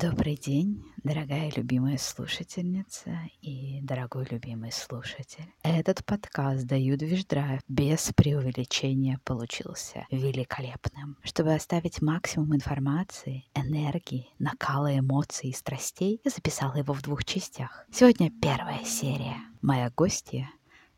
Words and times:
Добрый 0.00 0.36
день, 0.36 0.84
дорогая 1.02 1.50
любимая 1.56 1.98
слушательница 1.98 3.18
и 3.42 3.80
дорогой 3.82 4.28
любимый 4.30 4.70
слушатель. 4.70 5.52
Этот 5.64 6.04
подкаст 6.04 6.66
«Даю 6.66 6.96
движдрайв» 6.96 7.62
без 7.66 8.12
преувеличения 8.14 9.18
получился 9.24 10.06
великолепным. 10.12 11.16
Чтобы 11.24 11.52
оставить 11.52 12.00
максимум 12.00 12.54
информации, 12.54 13.46
энергии, 13.56 14.28
накала 14.38 14.96
эмоций 14.96 15.50
и 15.50 15.52
страстей, 15.52 16.20
я 16.22 16.30
записала 16.30 16.76
его 16.76 16.94
в 16.94 17.02
двух 17.02 17.24
частях. 17.24 17.84
Сегодня 17.90 18.30
первая 18.30 18.84
серия. 18.84 19.38
Моя 19.62 19.90
гостья 19.90 20.48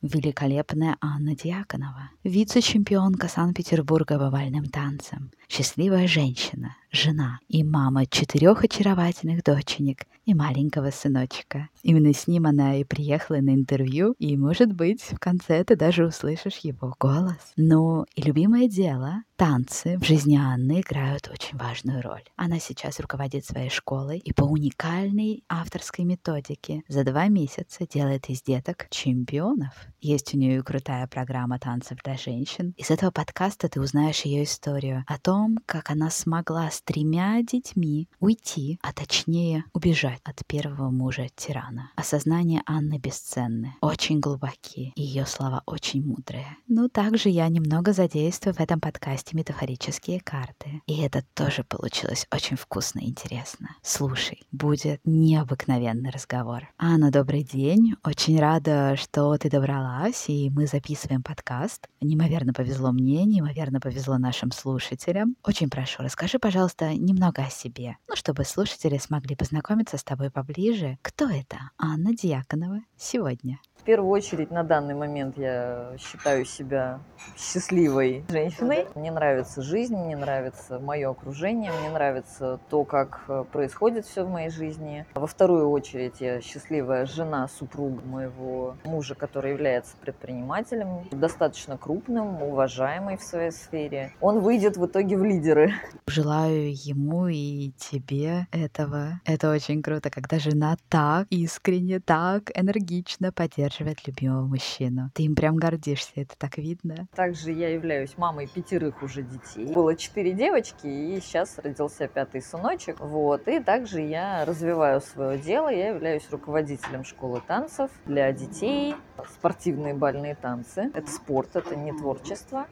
великолепная 0.02 0.96
Анна 1.00 1.34
Дьяконова, 1.34 2.10
вице-чемпионка 2.24 3.28
Санкт-Петербурга 3.28 4.18
по 4.18 4.30
бальным 4.30 4.64
танцам, 4.66 5.30
счастливая 5.48 6.06
женщина, 6.06 6.76
жена 6.92 7.40
и 7.48 7.62
мама 7.64 8.06
четырех 8.06 8.64
очаровательных 8.64 9.42
доченек 9.42 10.06
и 10.24 10.34
маленького 10.34 10.90
сыночка. 10.90 11.68
Именно 11.82 12.12
с 12.12 12.26
ним 12.26 12.46
она 12.46 12.76
и 12.76 12.84
приехала 12.84 13.38
на 13.38 13.54
интервью, 13.54 14.14
и, 14.18 14.36
может 14.36 14.72
быть, 14.72 15.02
в 15.02 15.18
конце 15.18 15.64
ты 15.64 15.76
даже 15.76 16.06
услышишь 16.06 16.58
его 16.58 16.94
голос. 17.00 17.52
Ну, 17.56 18.04
и 18.14 18.22
любимое 18.22 18.68
дело— 18.68 19.22
танцы 19.36 19.96
в 19.98 20.04
жизни 20.04 20.36
Анны 20.36 20.80
играют 20.80 21.30
очень 21.32 21.56
важную 21.56 22.02
роль. 22.02 22.22
Она 22.36 22.58
сейчас 22.58 23.00
руководит 23.00 23.46
своей 23.46 23.70
школой 23.70 24.18
и 24.18 24.34
по 24.34 24.42
уникальной 24.42 25.44
авторской 25.48 26.04
методике 26.04 26.82
за 26.88 27.04
два 27.04 27.28
месяца 27.28 27.86
делает 27.86 28.28
из 28.28 28.42
деток 28.42 28.86
чемпионов. 28.90 29.72
Есть 30.02 30.34
у 30.34 30.38
нее 30.38 30.58
и 30.58 30.62
крутая 30.62 31.06
программа 31.06 31.58
танцев 31.58 31.98
для 32.04 32.18
женщин. 32.18 32.74
Из 32.76 32.90
этого 32.90 33.10
подкаста 33.10 33.70
ты 33.70 33.80
узнаешь 33.80 34.22
ее 34.22 34.44
историю 34.44 35.04
о 35.06 35.18
том, 35.18 35.58
как 35.64 35.90
она 35.90 36.10
смогла 36.10 36.70
с 36.80 36.82
тремя 36.82 37.42
детьми 37.42 38.08
уйти, 38.20 38.78
а 38.82 38.94
точнее 38.94 39.64
убежать 39.74 40.20
от 40.24 40.46
первого 40.46 40.90
мужа 40.90 41.28
тирана. 41.36 41.92
Осознание 41.94 42.62
Анны 42.64 42.98
бесценны, 42.98 43.74
очень 43.82 44.18
глубокие, 44.18 44.92
и 44.94 45.02
ее 45.02 45.26
слова 45.26 45.62
очень 45.66 46.02
мудрые. 46.02 46.56
Ну, 46.68 46.88
также 46.88 47.28
я 47.28 47.48
немного 47.48 47.92
задействую 47.92 48.54
в 48.54 48.60
этом 48.60 48.80
подкасте 48.80 49.36
метафорические 49.36 50.20
карты. 50.20 50.80
И 50.86 51.02
это 51.02 51.22
тоже 51.34 51.64
получилось 51.64 52.26
очень 52.32 52.56
вкусно 52.56 53.00
и 53.00 53.10
интересно. 53.10 53.76
Слушай, 53.82 54.40
будет 54.50 55.02
необыкновенный 55.04 56.10
разговор. 56.10 56.68
Анна, 56.78 57.10
добрый 57.10 57.42
день. 57.42 57.94
Очень 58.04 58.40
рада, 58.40 58.96
что 58.96 59.36
ты 59.36 59.50
добралась, 59.50 60.30
и 60.30 60.48
мы 60.48 60.66
записываем 60.66 61.22
подкаст. 61.22 61.88
Неимоверно 62.00 62.54
повезло 62.54 62.92
мне, 62.92 63.24
неимоверно 63.26 63.80
повезло 63.80 64.16
нашим 64.16 64.50
слушателям. 64.50 65.36
Очень 65.44 65.68
прошу, 65.68 66.02
расскажи, 66.02 66.38
пожалуйста, 66.38 66.69
пожалуйста, 66.74 66.98
немного 66.98 67.42
о 67.42 67.50
себе, 67.50 67.96
ну, 68.08 68.16
чтобы 68.16 68.44
слушатели 68.44 68.98
смогли 68.98 69.34
познакомиться 69.36 69.96
с 69.96 70.04
тобой 70.04 70.30
поближе. 70.30 70.98
Кто 71.02 71.28
это 71.28 71.70
Анна 71.78 72.14
Дьяконова 72.14 72.80
сегодня? 72.96 73.58
В 73.90 73.92
первую 73.92 74.12
очередь 74.12 74.52
на 74.52 74.62
данный 74.62 74.94
момент 74.94 75.36
я 75.36 75.96
считаю 75.98 76.44
себя 76.44 77.00
счастливой 77.36 78.24
женщиной. 78.28 78.86
Мне 78.94 79.10
нравится 79.10 79.62
жизнь, 79.62 79.96
мне 79.96 80.16
нравится 80.16 80.78
мое 80.78 81.10
окружение, 81.10 81.72
мне 81.72 81.90
нравится 81.90 82.60
то, 82.70 82.84
как 82.84 83.24
э, 83.26 83.44
происходит 83.50 84.06
все 84.06 84.22
в 84.22 84.30
моей 84.30 84.48
жизни. 84.48 85.06
Во 85.12 85.26
вторую 85.26 85.70
очередь 85.70 86.20
я 86.20 86.40
счастливая 86.40 87.04
жена, 87.04 87.48
супруга 87.48 88.00
моего 88.06 88.76
мужа, 88.84 89.16
который 89.16 89.50
является 89.50 89.96
предпринимателем, 89.96 91.08
достаточно 91.10 91.76
крупным, 91.76 92.40
уважаемый 92.44 93.16
в 93.16 93.22
своей 93.22 93.50
сфере. 93.50 94.12
Он 94.20 94.38
выйдет 94.38 94.76
в 94.76 94.86
итоге 94.86 95.16
в 95.16 95.24
лидеры. 95.24 95.72
Желаю 96.06 96.70
ему 96.72 97.26
и 97.26 97.72
тебе 97.76 98.46
этого. 98.52 99.20
Это 99.24 99.50
очень 99.50 99.82
круто, 99.82 100.10
когда 100.10 100.38
жена 100.38 100.76
так 100.88 101.26
искренне, 101.30 101.98
так 101.98 102.56
энергично 102.56 103.32
поддерживает 103.32 103.79
поддерживает 103.80 104.06
любимого 104.06 104.46
мужчину. 104.46 105.10
Ты 105.14 105.24
им 105.24 105.34
прям 105.34 105.56
гордишься, 105.56 106.12
это 106.16 106.34
так 106.36 106.58
видно. 106.58 107.08
Также 107.14 107.52
я 107.52 107.70
являюсь 107.70 108.16
мамой 108.16 108.46
пятерых 108.46 109.02
уже 109.02 109.22
детей. 109.22 109.72
Было 109.72 109.96
четыре 109.96 110.32
девочки, 110.32 110.86
и 110.86 111.20
сейчас 111.20 111.58
родился 111.58 112.08
пятый 112.08 112.42
сыночек. 112.42 113.00
Вот. 113.00 113.48
И 113.48 113.60
также 113.60 114.00
я 114.00 114.44
развиваю 114.44 115.00
свое 115.00 115.38
дело. 115.38 115.68
Я 115.68 115.88
являюсь 115.88 116.28
руководителем 116.30 117.04
школы 117.04 117.42
танцев 117.46 117.90
для 118.06 118.32
детей. 118.32 118.94
Спортивные 119.32 119.94
бальные 119.94 120.34
танцы. 120.34 120.90
Это 120.94 121.10
спорт, 121.10 121.56
это 121.56 121.76
не 121.76 121.92
творчество. 121.92 122.66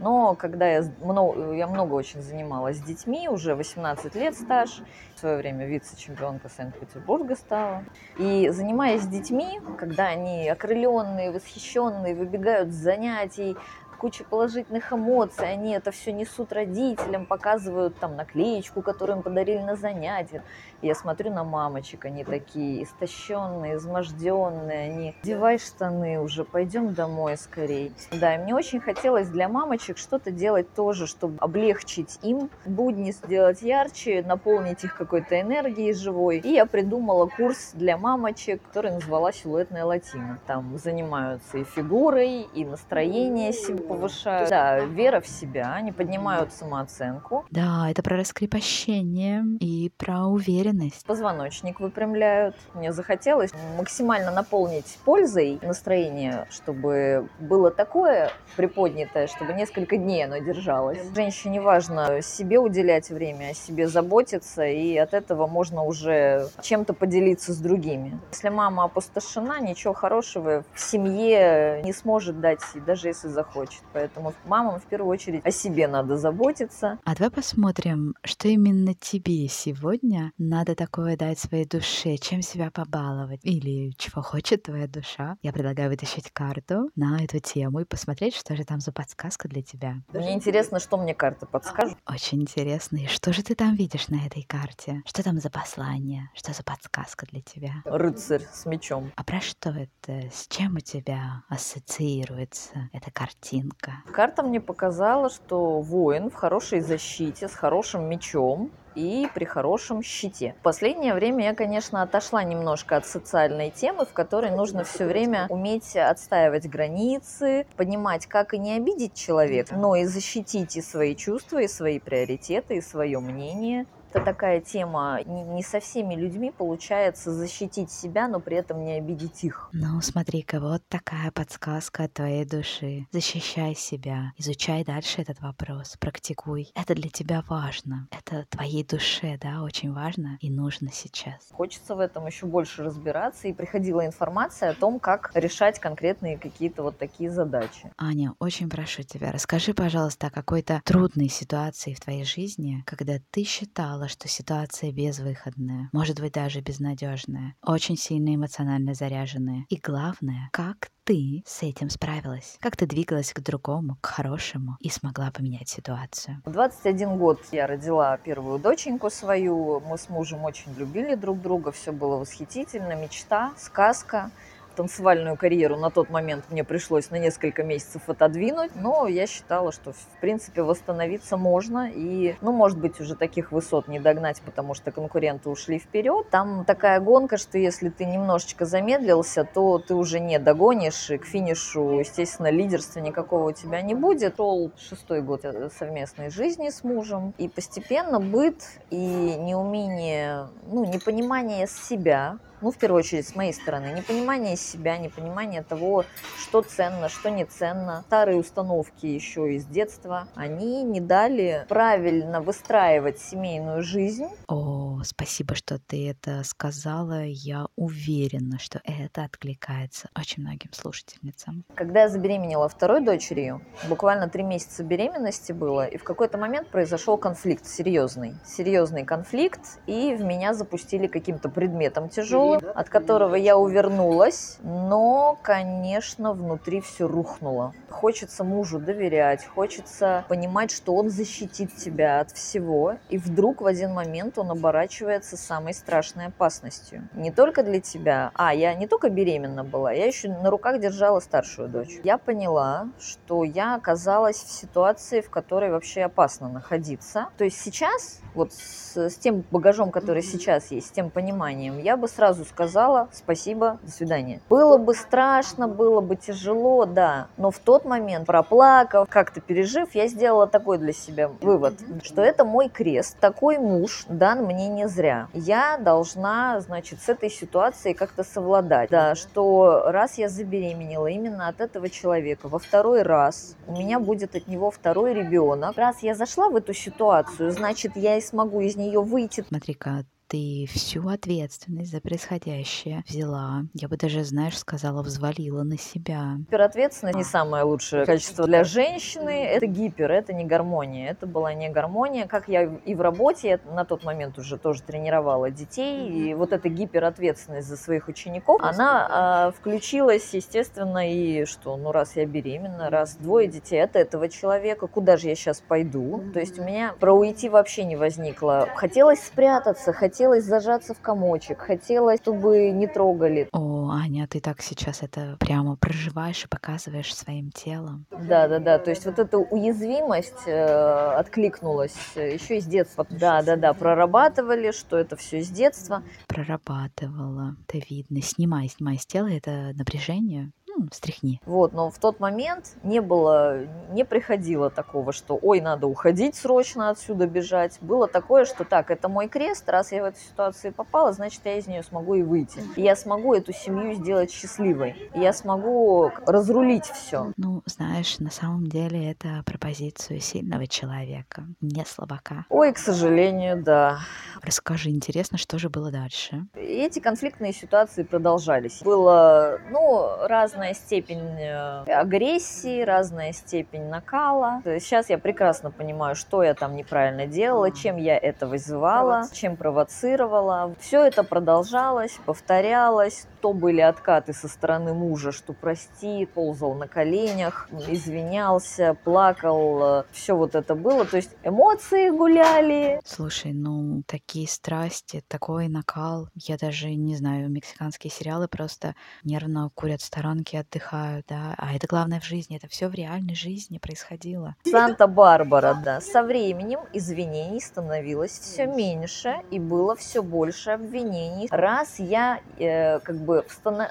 Но 0.00 0.34
когда 0.34 0.66
я 0.66 0.82
много, 1.02 1.52
я 1.52 1.66
много 1.66 1.92
очень 1.92 2.22
занималась 2.22 2.78
с 2.78 2.80
детьми, 2.80 3.28
уже 3.28 3.54
18 3.54 4.14
лет 4.14 4.34
стаж, 4.34 4.80
в 5.14 5.20
свое 5.20 5.36
время 5.36 5.66
вице-чемпионка 5.66 6.48
Санкт-Петербурга 6.48 7.36
стала. 7.36 7.84
И 8.18 8.48
занимаясь 8.48 9.02
с 9.02 9.06
детьми, 9.06 9.60
когда 9.76 10.06
они 10.06 10.48
окрыленные, 10.48 11.30
восхищенные, 11.30 12.14
выбегают 12.14 12.70
с 12.70 12.76
занятий, 12.76 13.56
куча 14.00 14.24
положительных 14.24 14.92
эмоций, 14.92 15.52
они 15.52 15.72
это 15.74 15.90
все 15.90 16.12
несут 16.12 16.52
родителям, 16.52 17.26
показывают 17.26 17.98
там 17.98 18.16
наклеечку, 18.16 18.80
которую 18.80 19.18
им 19.18 19.22
подарили 19.22 19.60
на 19.60 19.76
занятиях. 19.76 20.42
И 20.80 20.86
я 20.86 20.94
смотрю 20.94 21.30
на 21.30 21.44
мамочек, 21.44 22.06
они 22.06 22.24
такие 22.24 22.84
истощенные, 22.84 23.76
изможденные, 23.76 24.90
они 24.90 25.14
девай 25.22 25.58
штаны 25.58 26.18
уже, 26.18 26.44
пойдем 26.44 26.94
домой 26.94 27.36
скорей. 27.36 27.92
Да, 28.12 28.34
и 28.34 28.38
мне 28.38 28.54
очень 28.54 28.80
хотелось 28.80 29.28
для 29.28 29.50
мамочек 29.50 29.98
что-то 29.98 30.30
делать 30.30 30.72
тоже, 30.74 31.06
чтобы 31.06 31.36
облегчить 31.38 32.18
им 32.22 32.48
будни, 32.64 33.10
сделать 33.10 33.60
ярче, 33.60 34.24
наполнить 34.26 34.82
их 34.82 34.96
какой-то 34.96 35.38
энергией 35.38 35.92
живой. 35.92 36.38
И 36.38 36.52
я 36.52 36.64
придумала 36.64 37.26
курс 37.26 37.72
для 37.74 37.98
мамочек, 37.98 38.62
который 38.62 38.92
назвала 38.92 39.30
«Силуэтная 39.32 39.84
латина». 39.84 40.38
Там 40.46 40.78
занимаются 40.78 41.58
и 41.58 41.64
фигурой, 41.64 42.46
и 42.54 42.64
настроение 42.64 43.52
себе 43.52 43.89
повышают. 43.90 44.50
Да, 44.50 44.80
вера 44.80 45.20
в 45.20 45.26
себя, 45.26 45.72
они 45.74 45.92
поднимают 45.92 46.52
самооценку. 46.52 47.44
Да, 47.50 47.90
это 47.90 48.02
про 48.02 48.16
раскрепощение 48.16 49.44
и 49.60 49.90
про 49.96 50.26
уверенность. 50.26 51.04
Позвоночник 51.06 51.80
выпрямляют. 51.80 52.56
Мне 52.74 52.92
захотелось 52.92 53.50
максимально 53.76 54.30
наполнить 54.30 54.98
пользой 55.04 55.58
настроение, 55.62 56.46
чтобы 56.50 57.28
было 57.40 57.70
такое 57.70 58.30
приподнятое, 58.56 59.26
чтобы 59.26 59.52
несколько 59.52 59.96
дней 59.96 60.24
оно 60.24 60.38
держалось. 60.38 60.98
Женщине 61.14 61.60
важно 61.60 62.22
себе 62.22 62.58
уделять 62.58 63.10
время, 63.10 63.50
о 63.50 63.54
себе 63.54 63.88
заботиться, 63.88 64.64
и 64.64 64.96
от 64.96 65.14
этого 65.14 65.46
можно 65.46 65.82
уже 65.82 66.48
чем-то 66.62 66.94
поделиться 66.94 67.52
с 67.52 67.58
другими. 67.58 68.20
Если 68.30 68.48
мама 68.48 68.84
опустошена, 68.84 69.60
ничего 69.60 69.94
хорошего 69.94 70.64
в 70.74 70.80
семье 70.80 71.82
не 71.84 71.92
сможет 71.92 72.40
дать, 72.40 72.60
даже 72.86 73.08
если 73.08 73.28
захочет 73.28 73.79
значит. 73.80 73.90
Поэтому 73.92 74.34
мамам 74.44 74.80
в 74.80 74.84
первую 74.84 75.10
очередь 75.10 75.44
о 75.44 75.50
себе 75.50 75.88
надо 75.88 76.16
заботиться. 76.16 76.98
А 77.04 77.14
давай 77.14 77.30
посмотрим, 77.30 78.14
что 78.24 78.48
именно 78.48 78.94
тебе 78.94 79.48
сегодня 79.48 80.32
надо 80.38 80.74
такое 80.74 81.16
дать 81.16 81.38
своей 81.38 81.66
душе, 81.66 82.16
чем 82.16 82.42
себя 82.42 82.70
побаловать 82.70 83.40
или 83.42 83.90
чего 83.96 84.22
хочет 84.22 84.64
твоя 84.64 84.86
душа. 84.86 85.36
Я 85.42 85.52
предлагаю 85.52 85.90
вытащить 85.90 86.30
карту 86.32 86.90
на 86.96 87.22
эту 87.22 87.40
тему 87.40 87.80
и 87.80 87.84
посмотреть, 87.84 88.34
что 88.34 88.56
же 88.56 88.64
там 88.64 88.80
за 88.80 88.92
подсказка 88.92 89.48
для 89.48 89.62
тебя. 89.62 89.96
Мне 90.12 90.34
интересно, 90.34 90.80
что 90.80 90.96
мне 90.96 91.14
карта 91.14 91.46
подскажет. 91.46 91.98
Очень 92.06 92.42
интересно. 92.42 92.98
И 92.98 93.06
что 93.06 93.32
же 93.32 93.42
ты 93.42 93.54
там 93.54 93.74
видишь 93.74 94.08
на 94.08 94.26
этой 94.26 94.42
карте? 94.42 95.02
Что 95.06 95.22
там 95.22 95.38
за 95.38 95.50
послание? 95.50 96.30
Что 96.34 96.52
за 96.52 96.62
подсказка 96.62 97.26
для 97.26 97.40
тебя? 97.40 97.82
Рыцарь 97.84 98.42
с 98.52 98.66
мечом. 98.66 99.12
А 99.16 99.24
про 99.24 99.40
что 99.40 99.70
это? 99.70 100.30
С 100.30 100.46
чем 100.48 100.76
у 100.76 100.80
тебя 100.80 101.42
ассоциируется 101.48 102.90
эта 102.92 103.10
картина? 103.10 103.69
Картинка. 103.70 104.12
Карта 104.12 104.42
мне 104.42 104.60
показала, 104.60 105.30
что 105.30 105.80
воин 105.80 106.30
в 106.30 106.34
хорошей 106.34 106.80
защите, 106.80 107.48
с 107.48 107.54
хорошим 107.54 108.08
мечом, 108.08 108.70
и 108.96 109.28
при 109.34 109.44
хорошем 109.44 110.02
щите. 110.02 110.56
В 110.60 110.62
последнее 110.62 111.14
время 111.14 111.44
я, 111.44 111.54
конечно, 111.54 112.02
отошла 112.02 112.42
немножко 112.42 112.96
от 112.96 113.06
социальной 113.06 113.70
темы, 113.70 114.04
в 114.04 114.12
которой 114.12 114.50
нужно 114.50 114.82
все 114.82 115.06
время 115.06 115.46
уметь 115.48 115.96
отстаивать 115.96 116.68
границы, 116.68 117.66
понимать, 117.76 118.26
как 118.26 118.52
и 118.52 118.58
не 118.58 118.72
обидеть 118.72 119.14
человека, 119.14 119.76
но 119.76 119.94
и 119.94 120.04
защитить 120.04 120.76
и 120.76 120.82
свои 120.82 121.14
чувства, 121.14 121.58
и 121.58 121.68
свои 121.68 122.00
приоритеты, 122.00 122.76
и 122.76 122.80
свое 122.80 123.20
мнение 123.20 123.86
это 124.10 124.24
такая 124.24 124.60
тема, 124.60 125.20
не 125.24 125.62
со 125.62 125.80
всеми 125.80 126.14
людьми 126.14 126.52
получается 126.56 127.32
защитить 127.32 127.90
себя, 127.90 128.28
но 128.28 128.40
при 128.40 128.56
этом 128.56 128.84
не 128.84 128.92
обидеть 128.94 129.44
их. 129.44 129.68
Ну, 129.72 130.00
смотри-ка, 130.00 130.60
вот 130.60 130.82
такая 130.88 131.30
подсказка 131.30 132.04
от 132.04 132.14
твоей 132.14 132.44
души. 132.44 133.06
Защищай 133.12 133.74
себя, 133.74 134.32
изучай 134.36 134.84
дальше 134.84 135.22
этот 135.22 135.40
вопрос, 135.40 135.96
практикуй. 135.98 136.72
Это 136.74 136.94
для 136.94 137.08
тебя 137.08 137.42
важно, 137.48 138.08
это 138.10 138.46
твоей 138.50 138.84
душе, 138.84 139.38
да, 139.40 139.62
очень 139.62 139.92
важно 139.92 140.38
и 140.40 140.50
нужно 140.50 140.90
сейчас. 140.92 141.48
Хочется 141.52 141.94
в 141.94 142.00
этом 142.00 142.26
еще 142.26 142.46
больше 142.46 142.82
разбираться, 142.82 143.48
и 143.48 143.52
приходила 143.52 144.04
информация 144.04 144.70
о 144.70 144.74
том, 144.74 144.98
как 144.98 145.30
решать 145.34 145.78
конкретные 145.78 146.36
какие-то 146.36 146.82
вот 146.82 146.98
такие 146.98 147.30
задачи. 147.30 147.92
Аня, 147.96 148.34
очень 148.40 148.68
прошу 148.68 149.02
тебя, 149.02 149.30
расскажи, 149.30 149.72
пожалуйста, 149.72 150.26
о 150.28 150.30
какой-то 150.30 150.80
трудной 150.84 151.28
ситуации 151.28 151.94
в 151.94 152.00
твоей 152.00 152.24
жизни, 152.24 152.82
когда 152.86 153.18
ты 153.30 153.44
считала, 153.44 153.99
сказала, 154.00 154.08
что 154.08 154.28
ситуация 154.28 154.92
безвыходная, 154.92 155.90
может 155.92 156.20
быть 156.20 156.32
даже 156.32 156.60
безнадежная, 156.60 157.54
очень 157.62 157.96
сильно 157.96 158.34
эмоционально 158.34 158.94
заряженная. 158.94 159.66
И 159.68 159.76
главное, 159.76 160.48
как 160.52 160.90
ты 161.04 161.42
с 161.46 161.62
этим 161.62 161.90
справилась? 161.90 162.56
Как 162.60 162.76
ты 162.76 162.86
двигалась 162.86 163.32
к 163.32 163.40
другому, 163.40 163.96
к 164.00 164.06
хорошему 164.06 164.76
и 164.80 164.88
смогла 164.88 165.30
поменять 165.30 165.68
ситуацию? 165.68 166.40
В 166.44 166.52
21 166.52 167.18
год 167.18 167.40
я 167.52 167.66
родила 167.66 168.16
первую 168.16 168.58
доченьку 168.58 169.10
свою. 169.10 169.80
Мы 169.80 169.98
с 169.98 170.08
мужем 170.08 170.44
очень 170.44 170.72
любили 170.78 171.14
друг 171.14 171.40
друга. 171.40 171.72
Все 171.72 171.92
было 171.92 172.16
восхитительно. 172.16 172.94
Мечта, 172.94 173.52
сказка 173.58 174.30
танцевальную 174.76 175.36
карьеру 175.36 175.76
на 175.76 175.90
тот 175.90 176.10
момент 176.10 176.44
мне 176.50 176.64
пришлось 176.64 177.10
на 177.10 177.16
несколько 177.16 177.62
месяцев 177.62 178.02
отодвинуть, 178.08 178.72
но 178.74 179.06
я 179.06 179.26
считала, 179.26 179.72
что 179.72 179.92
в 179.92 180.20
принципе 180.20 180.62
восстановиться 180.62 181.36
можно 181.36 181.90
и, 181.90 182.36
ну, 182.40 182.52
может 182.52 182.78
быть, 182.78 183.00
уже 183.00 183.14
таких 183.14 183.52
высот 183.52 183.88
не 183.88 184.00
догнать, 184.00 184.40
потому 184.42 184.74
что 184.74 184.90
конкуренты 184.90 185.48
ушли 185.48 185.78
вперед. 185.78 186.28
Там 186.30 186.64
такая 186.64 187.00
гонка, 187.00 187.36
что 187.36 187.58
если 187.58 187.88
ты 187.88 188.04
немножечко 188.04 188.64
замедлился, 188.64 189.44
то 189.44 189.78
ты 189.78 189.94
уже 189.94 190.20
не 190.20 190.38
догонишь, 190.38 191.10
и 191.10 191.18
к 191.18 191.24
финишу, 191.24 191.98
естественно, 191.98 192.50
лидерства 192.50 193.00
никакого 193.00 193.50
у 193.50 193.52
тебя 193.52 193.82
не 193.82 193.94
будет. 193.94 194.36
Шел 194.36 194.72
шестой 194.78 195.22
год 195.22 195.44
э, 195.44 195.68
совместной 195.76 196.30
жизни 196.30 196.70
с 196.70 196.84
мужем, 196.84 197.34
и 197.38 197.48
постепенно 197.48 198.20
быт 198.20 198.62
и 198.90 198.96
неумение, 198.96 200.48
ну, 200.66 200.84
непонимание 200.84 201.66
себя, 201.66 202.38
ну, 202.60 202.70
в 202.70 202.76
первую 202.76 203.00
очередь, 203.00 203.26
с 203.26 203.34
моей 203.34 203.52
стороны, 203.52 203.94
непонимание 203.96 204.56
себя, 204.56 204.98
непонимание 204.98 205.62
того, 205.62 206.04
что 206.38 206.62
ценно, 206.62 207.08
что 207.08 207.30
не 207.30 207.44
ценно. 207.44 208.02
Старые 208.06 208.36
установки 208.36 209.06
еще 209.06 209.54
из 209.54 209.64
детства, 209.64 210.28
они 210.34 210.82
не 210.82 211.00
дали 211.00 211.64
правильно 211.68 212.40
выстраивать 212.40 213.18
семейную 213.18 213.82
жизнь. 213.82 214.28
О, 214.48 215.00
спасибо, 215.04 215.54
что 215.54 215.78
ты 215.78 216.10
это 216.10 216.42
сказала. 216.44 217.24
Я 217.24 217.66
уверена, 217.76 218.58
что 218.58 218.80
это 218.84 219.24
откликается 219.24 220.08
очень 220.18 220.42
многим 220.42 220.72
слушательницам. 220.72 221.64
Когда 221.74 222.02
я 222.02 222.08
забеременела 222.08 222.68
второй 222.68 223.02
дочерью, 223.04 223.62
буквально 223.88 224.28
три 224.28 224.42
месяца 224.42 224.84
беременности 224.84 225.52
было, 225.52 225.86
и 225.86 225.96
в 225.96 226.04
какой-то 226.04 226.38
момент 226.38 226.68
произошел 226.68 227.16
конфликт 227.16 227.66
серьезный. 227.66 228.34
Серьезный 228.44 229.04
конфликт, 229.04 229.60
и 229.86 230.14
в 230.14 230.22
меня 230.22 230.52
запустили 230.54 231.06
каким-то 231.06 231.48
предметом 231.48 232.08
тяжелым, 232.08 232.49
от 232.56 232.88
которого 232.88 233.34
я 233.34 233.56
увернулась, 233.56 234.58
но, 234.62 235.38
конечно, 235.42 236.32
внутри 236.32 236.80
все 236.80 237.06
рухнуло. 237.06 237.74
Хочется 237.88 238.44
мужу 238.44 238.78
доверять, 238.78 239.46
хочется 239.46 240.24
понимать, 240.28 240.70
что 240.70 240.94
он 240.94 241.10
защитит 241.10 241.74
тебя 241.76 242.20
от 242.20 242.30
всего, 242.30 242.96
и 243.08 243.18
вдруг 243.18 243.60
в 243.60 243.66
один 243.66 243.92
момент 243.92 244.38
он 244.38 244.50
оборачивается 244.50 245.36
самой 245.36 245.74
страшной 245.74 246.26
опасностью. 246.26 247.08
Не 247.14 247.30
только 247.30 247.62
для 247.62 247.80
тебя, 247.80 248.30
а 248.34 248.54
я 248.54 248.74
не 248.74 248.86
только 248.86 249.10
беременна 249.10 249.64
была, 249.64 249.92
я 249.92 250.06
еще 250.06 250.28
на 250.28 250.50
руках 250.50 250.80
держала 250.80 251.20
старшую 251.20 251.68
дочь. 251.68 252.00
Я 252.04 252.18
поняла, 252.18 252.88
что 252.98 253.44
я 253.44 253.74
оказалась 253.74 254.36
в 254.36 254.50
ситуации, 254.50 255.20
в 255.20 255.30
которой 255.30 255.70
вообще 255.70 256.02
опасно 256.02 256.48
находиться. 256.48 257.28
То 257.36 257.44
есть 257.44 257.60
сейчас, 257.60 258.20
вот 258.34 258.52
с, 258.52 258.96
с 258.96 259.16
тем 259.16 259.44
багажом, 259.50 259.90
который 259.90 260.22
сейчас 260.22 260.70
есть, 260.70 260.88
с 260.88 260.90
тем 260.90 261.10
пониманием, 261.10 261.78
я 261.78 261.96
бы 261.96 262.08
сразу 262.08 262.44
сказала 262.44 263.08
спасибо, 263.12 263.78
до 263.82 263.90
свидания. 263.90 264.40
Было 264.48 264.76
бы 264.78 264.94
страшно, 264.94 265.68
было 265.68 266.00
бы 266.00 266.16
тяжело, 266.16 266.84
да, 266.84 267.28
но 267.36 267.50
в 267.50 267.58
тот 267.58 267.84
момент, 267.84 268.26
проплакав, 268.26 269.08
как-то 269.08 269.40
пережив, 269.40 269.94
я 269.94 270.08
сделала 270.08 270.46
такой 270.46 270.78
для 270.78 270.92
себя 270.92 271.28
вывод, 271.40 271.74
что 272.02 272.22
это 272.22 272.44
мой 272.44 272.68
крест, 272.68 273.16
такой 273.20 273.58
муж 273.58 274.04
дан 274.08 274.44
мне 274.44 274.68
не 274.68 274.88
зря. 274.88 275.28
Я 275.32 275.78
должна, 275.78 276.60
значит, 276.60 277.00
с 277.00 277.08
этой 277.08 277.30
ситуацией 277.30 277.94
как-то 277.94 278.24
совладать, 278.24 278.90
да, 278.90 279.14
что 279.14 279.84
раз 279.86 280.18
я 280.18 280.28
забеременела 280.28 281.06
именно 281.06 281.48
от 281.48 281.60
этого 281.60 281.88
человека, 281.88 282.48
во 282.48 282.58
второй 282.58 283.02
раз 283.02 283.56
у 283.66 283.72
меня 283.72 283.98
будет 283.98 284.34
от 284.34 284.48
него 284.48 284.70
второй 284.70 285.14
ребенок, 285.14 285.76
раз 285.76 286.02
я 286.02 286.14
зашла 286.14 286.48
в 286.48 286.56
эту 286.56 286.74
ситуацию, 286.74 287.50
значит, 287.50 287.96
я 287.96 288.19
смогу 288.20 288.60
из 288.60 288.76
нее 288.76 289.00
выйти. 289.02 289.44
Смотри-ка, 289.48 290.04
ты 290.30 290.66
всю 290.72 291.08
ответственность 291.08 291.90
за 291.90 292.00
происходящее 292.00 293.02
взяла, 293.08 293.64
я 293.74 293.88
бы 293.88 293.96
даже, 293.96 294.22
знаешь, 294.22 294.56
сказала, 294.56 295.02
взвалила 295.02 295.64
на 295.64 295.76
себя. 295.76 296.36
Гиперответственность 296.38 297.16
не 297.16 297.24
самое 297.24 297.64
лучшее 297.64 298.06
качество 298.06 298.46
для 298.46 298.62
женщины. 298.62 299.44
Это 299.44 299.66
гипер, 299.66 300.12
это 300.12 300.32
не 300.32 300.44
гармония. 300.44 301.10
Это 301.10 301.26
была 301.26 301.52
не 301.52 301.68
гармония. 301.68 302.28
Как 302.28 302.48
я 302.48 302.62
и 302.62 302.94
в 302.94 303.00
работе, 303.00 303.48
я 303.48 303.74
на 303.74 303.84
тот 303.84 304.04
момент 304.04 304.38
уже 304.38 304.56
тоже 304.56 304.82
тренировала 304.82 305.50
детей. 305.50 306.08
И 306.08 306.34
вот 306.34 306.52
эта 306.52 306.68
гиперответственность 306.68 307.66
за 307.66 307.76
своих 307.76 308.06
учеников, 308.06 308.60
она 308.62 309.08
а, 309.10 309.50
включилась, 309.50 310.32
естественно, 310.32 311.10
и 311.10 311.44
что, 311.44 311.76
ну 311.76 311.90
раз 311.90 312.14
я 312.14 312.24
беременна, 312.24 312.88
раз 312.88 313.16
двое 313.16 313.48
детей 313.48 313.82
от 313.82 313.96
этого 313.96 314.28
человека, 314.28 314.86
куда 314.86 315.16
же 315.16 315.26
я 315.26 315.34
сейчас 315.34 315.60
пойду? 315.60 316.22
То 316.32 316.38
есть 316.38 316.56
у 316.60 316.62
меня 316.62 316.94
про 317.00 317.12
уйти 317.12 317.48
вообще 317.48 317.82
не 317.82 317.96
возникло. 317.96 318.68
Хотелось 318.76 319.24
спрятаться, 319.24 319.92
хотелось 319.92 320.19
хотелось 320.20 320.44
зажаться 320.44 320.92
в 320.92 321.00
комочек, 321.00 321.60
хотелось, 321.60 322.20
чтобы 322.20 322.72
не 322.72 322.86
трогали. 322.86 323.48
О, 323.52 323.88
Аня, 323.90 324.26
ты 324.28 324.38
так 324.40 324.60
сейчас 324.60 325.02
это 325.02 325.38
прямо 325.40 325.76
проживаешь 325.76 326.44
и 326.44 326.46
показываешь 326.46 327.14
своим 327.14 327.50
телом. 327.50 328.04
Да, 328.10 328.46
да, 328.46 328.58
да. 328.58 328.78
То 328.78 328.90
есть 328.90 329.06
вот 329.06 329.18
эта 329.18 329.38
уязвимость 329.38 330.46
э, 330.46 331.14
откликнулась 331.16 331.96
еще 332.16 332.58
из 332.58 332.66
детства. 332.66 333.06
Да, 333.08 333.40
да, 333.40 333.56
да. 333.56 333.72
Прорабатывали, 333.72 334.72
что 334.72 334.98
это 334.98 335.16
все 335.16 335.38
из 335.38 335.48
детства. 335.48 336.02
Прорабатывала. 336.26 337.56
Это 337.66 337.82
видно. 337.88 338.20
Снимай, 338.20 338.68
снимай 338.68 338.98
с 338.98 339.06
тела 339.06 339.28
это 339.28 339.72
напряжение 339.74 340.50
встряхни. 340.90 341.40
Вот, 341.46 341.72
но 341.72 341.90
в 341.90 341.98
тот 341.98 342.20
момент 342.20 342.76
не 342.82 343.00
было, 343.00 343.64
не 343.90 344.04
приходило 344.04 344.70
такого, 344.70 345.12
что 345.12 345.38
ой, 345.40 345.60
надо 345.60 345.86
уходить 345.86 346.36
срочно 346.36 346.90
отсюда 346.90 347.26
бежать. 347.26 347.78
Было 347.80 348.06
такое, 348.06 348.44
что 348.44 348.64
так, 348.64 348.90
это 348.90 349.08
мой 349.08 349.28
крест, 349.28 349.68
раз 349.68 349.92
я 349.92 350.02
в 350.02 350.06
эту 350.06 350.18
ситуацию 350.18 350.72
попала, 350.72 351.12
значит, 351.12 351.40
я 351.44 351.58
из 351.58 351.66
нее 351.66 351.82
смогу 351.82 352.14
и 352.14 352.22
выйти. 352.22 352.62
И 352.76 352.82
я 352.82 352.96
смогу 352.96 353.34
эту 353.34 353.52
семью 353.52 353.94
сделать 353.94 354.30
счастливой. 354.30 355.10
И 355.14 355.20
я 355.20 355.32
смогу 355.32 356.10
разрулить 356.26 356.86
все. 356.86 357.32
Ну, 357.36 357.62
знаешь, 357.66 358.18
на 358.18 358.30
самом 358.30 358.66
деле 358.66 359.10
это 359.10 359.42
про 359.44 359.58
позицию 359.58 360.20
сильного 360.20 360.66
человека, 360.66 361.44
не 361.60 361.84
слабака. 361.84 362.46
Ой, 362.48 362.72
к 362.72 362.78
сожалению, 362.78 363.62
да. 363.62 363.98
Расскажи, 364.42 364.90
интересно, 364.90 365.38
что 365.38 365.58
же 365.58 365.68
было 365.68 365.90
дальше? 365.90 366.46
И 366.54 366.60
эти 366.60 366.98
конфликтные 366.98 367.52
ситуации 367.52 368.02
продолжались. 368.02 368.80
Было, 368.82 369.58
ну, 369.70 370.26
разное 370.26 370.69
разная 370.70 370.74
степень 370.74 371.40
э, 371.40 371.92
агрессии, 371.92 372.82
разная 372.82 373.32
степень 373.32 373.88
накала. 373.88 374.62
Сейчас 374.64 375.10
я 375.10 375.18
прекрасно 375.18 375.70
понимаю, 375.70 376.14
что 376.14 376.42
я 376.42 376.54
там 376.54 376.76
неправильно 376.76 377.26
делала, 377.26 377.70
чем 377.70 377.96
я 377.96 378.16
это 378.16 378.46
вызывала, 378.46 379.24
чем 379.32 379.56
провоцировала. 379.56 380.74
Все 380.78 381.04
это 381.04 381.24
продолжалось, 381.24 382.18
повторялось. 382.24 383.26
То 383.40 383.52
были 383.52 383.80
откаты 383.80 384.32
со 384.32 384.48
стороны 384.48 384.92
мужа, 384.92 385.32
что 385.32 385.52
прости, 385.52 386.26
ползал 386.26 386.74
на 386.74 386.86
коленях, 386.86 387.68
извинялся, 387.88 388.96
плакал. 389.04 390.04
Все 390.12 390.36
вот 390.36 390.54
это 390.54 390.74
было. 390.74 391.04
То 391.04 391.16
есть 391.16 391.30
эмоции 391.42 392.10
гуляли. 392.10 393.00
Слушай, 393.04 393.52
ну 393.52 394.02
такие 394.06 394.46
страсти, 394.48 395.22
такой 395.28 395.68
накал. 395.68 396.28
Я 396.34 396.56
даже 396.56 396.94
не 396.94 397.16
знаю, 397.16 397.50
мексиканские 397.50 398.10
сериалы 398.10 398.48
просто 398.48 398.94
нервно 399.24 399.70
курят 399.74 400.00
сторонки 400.00 400.56
отдыхают, 400.56 401.26
да, 401.28 401.54
а 401.56 401.74
это 401.74 401.86
главное 401.86 402.20
в 402.20 402.24
жизни, 402.24 402.56
это 402.56 402.68
все 402.68 402.88
в 402.88 402.94
реальной 402.94 403.34
жизни 403.34 403.78
происходило. 403.78 404.56
Санта-Барбара, 404.64 405.80
да. 405.84 406.00
Со 406.00 406.22
временем 406.22 406.80
извинений 406.92 407.60
становилось 407.60 408.38
все 408.38 408.66
меньше 408.66 409.36
и 409.50 409.58
было 409.58 409.96
все 409.96 410.22
больше 410.22 410.70
обвинений. 410.70 411.48
Раз 411.50 411.98
я 411.98 412.40
э, 412.58 412.98
как 413.00 413.16
бы 413.16 413.29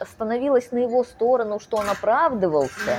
становилась 0.06 0.72
на 0.72 0.80
его 0.80 1.04
сторону, 1.04 1.60
что 1.60 1.78
он 1.78 1.90
оправдывался, 1.90 2.98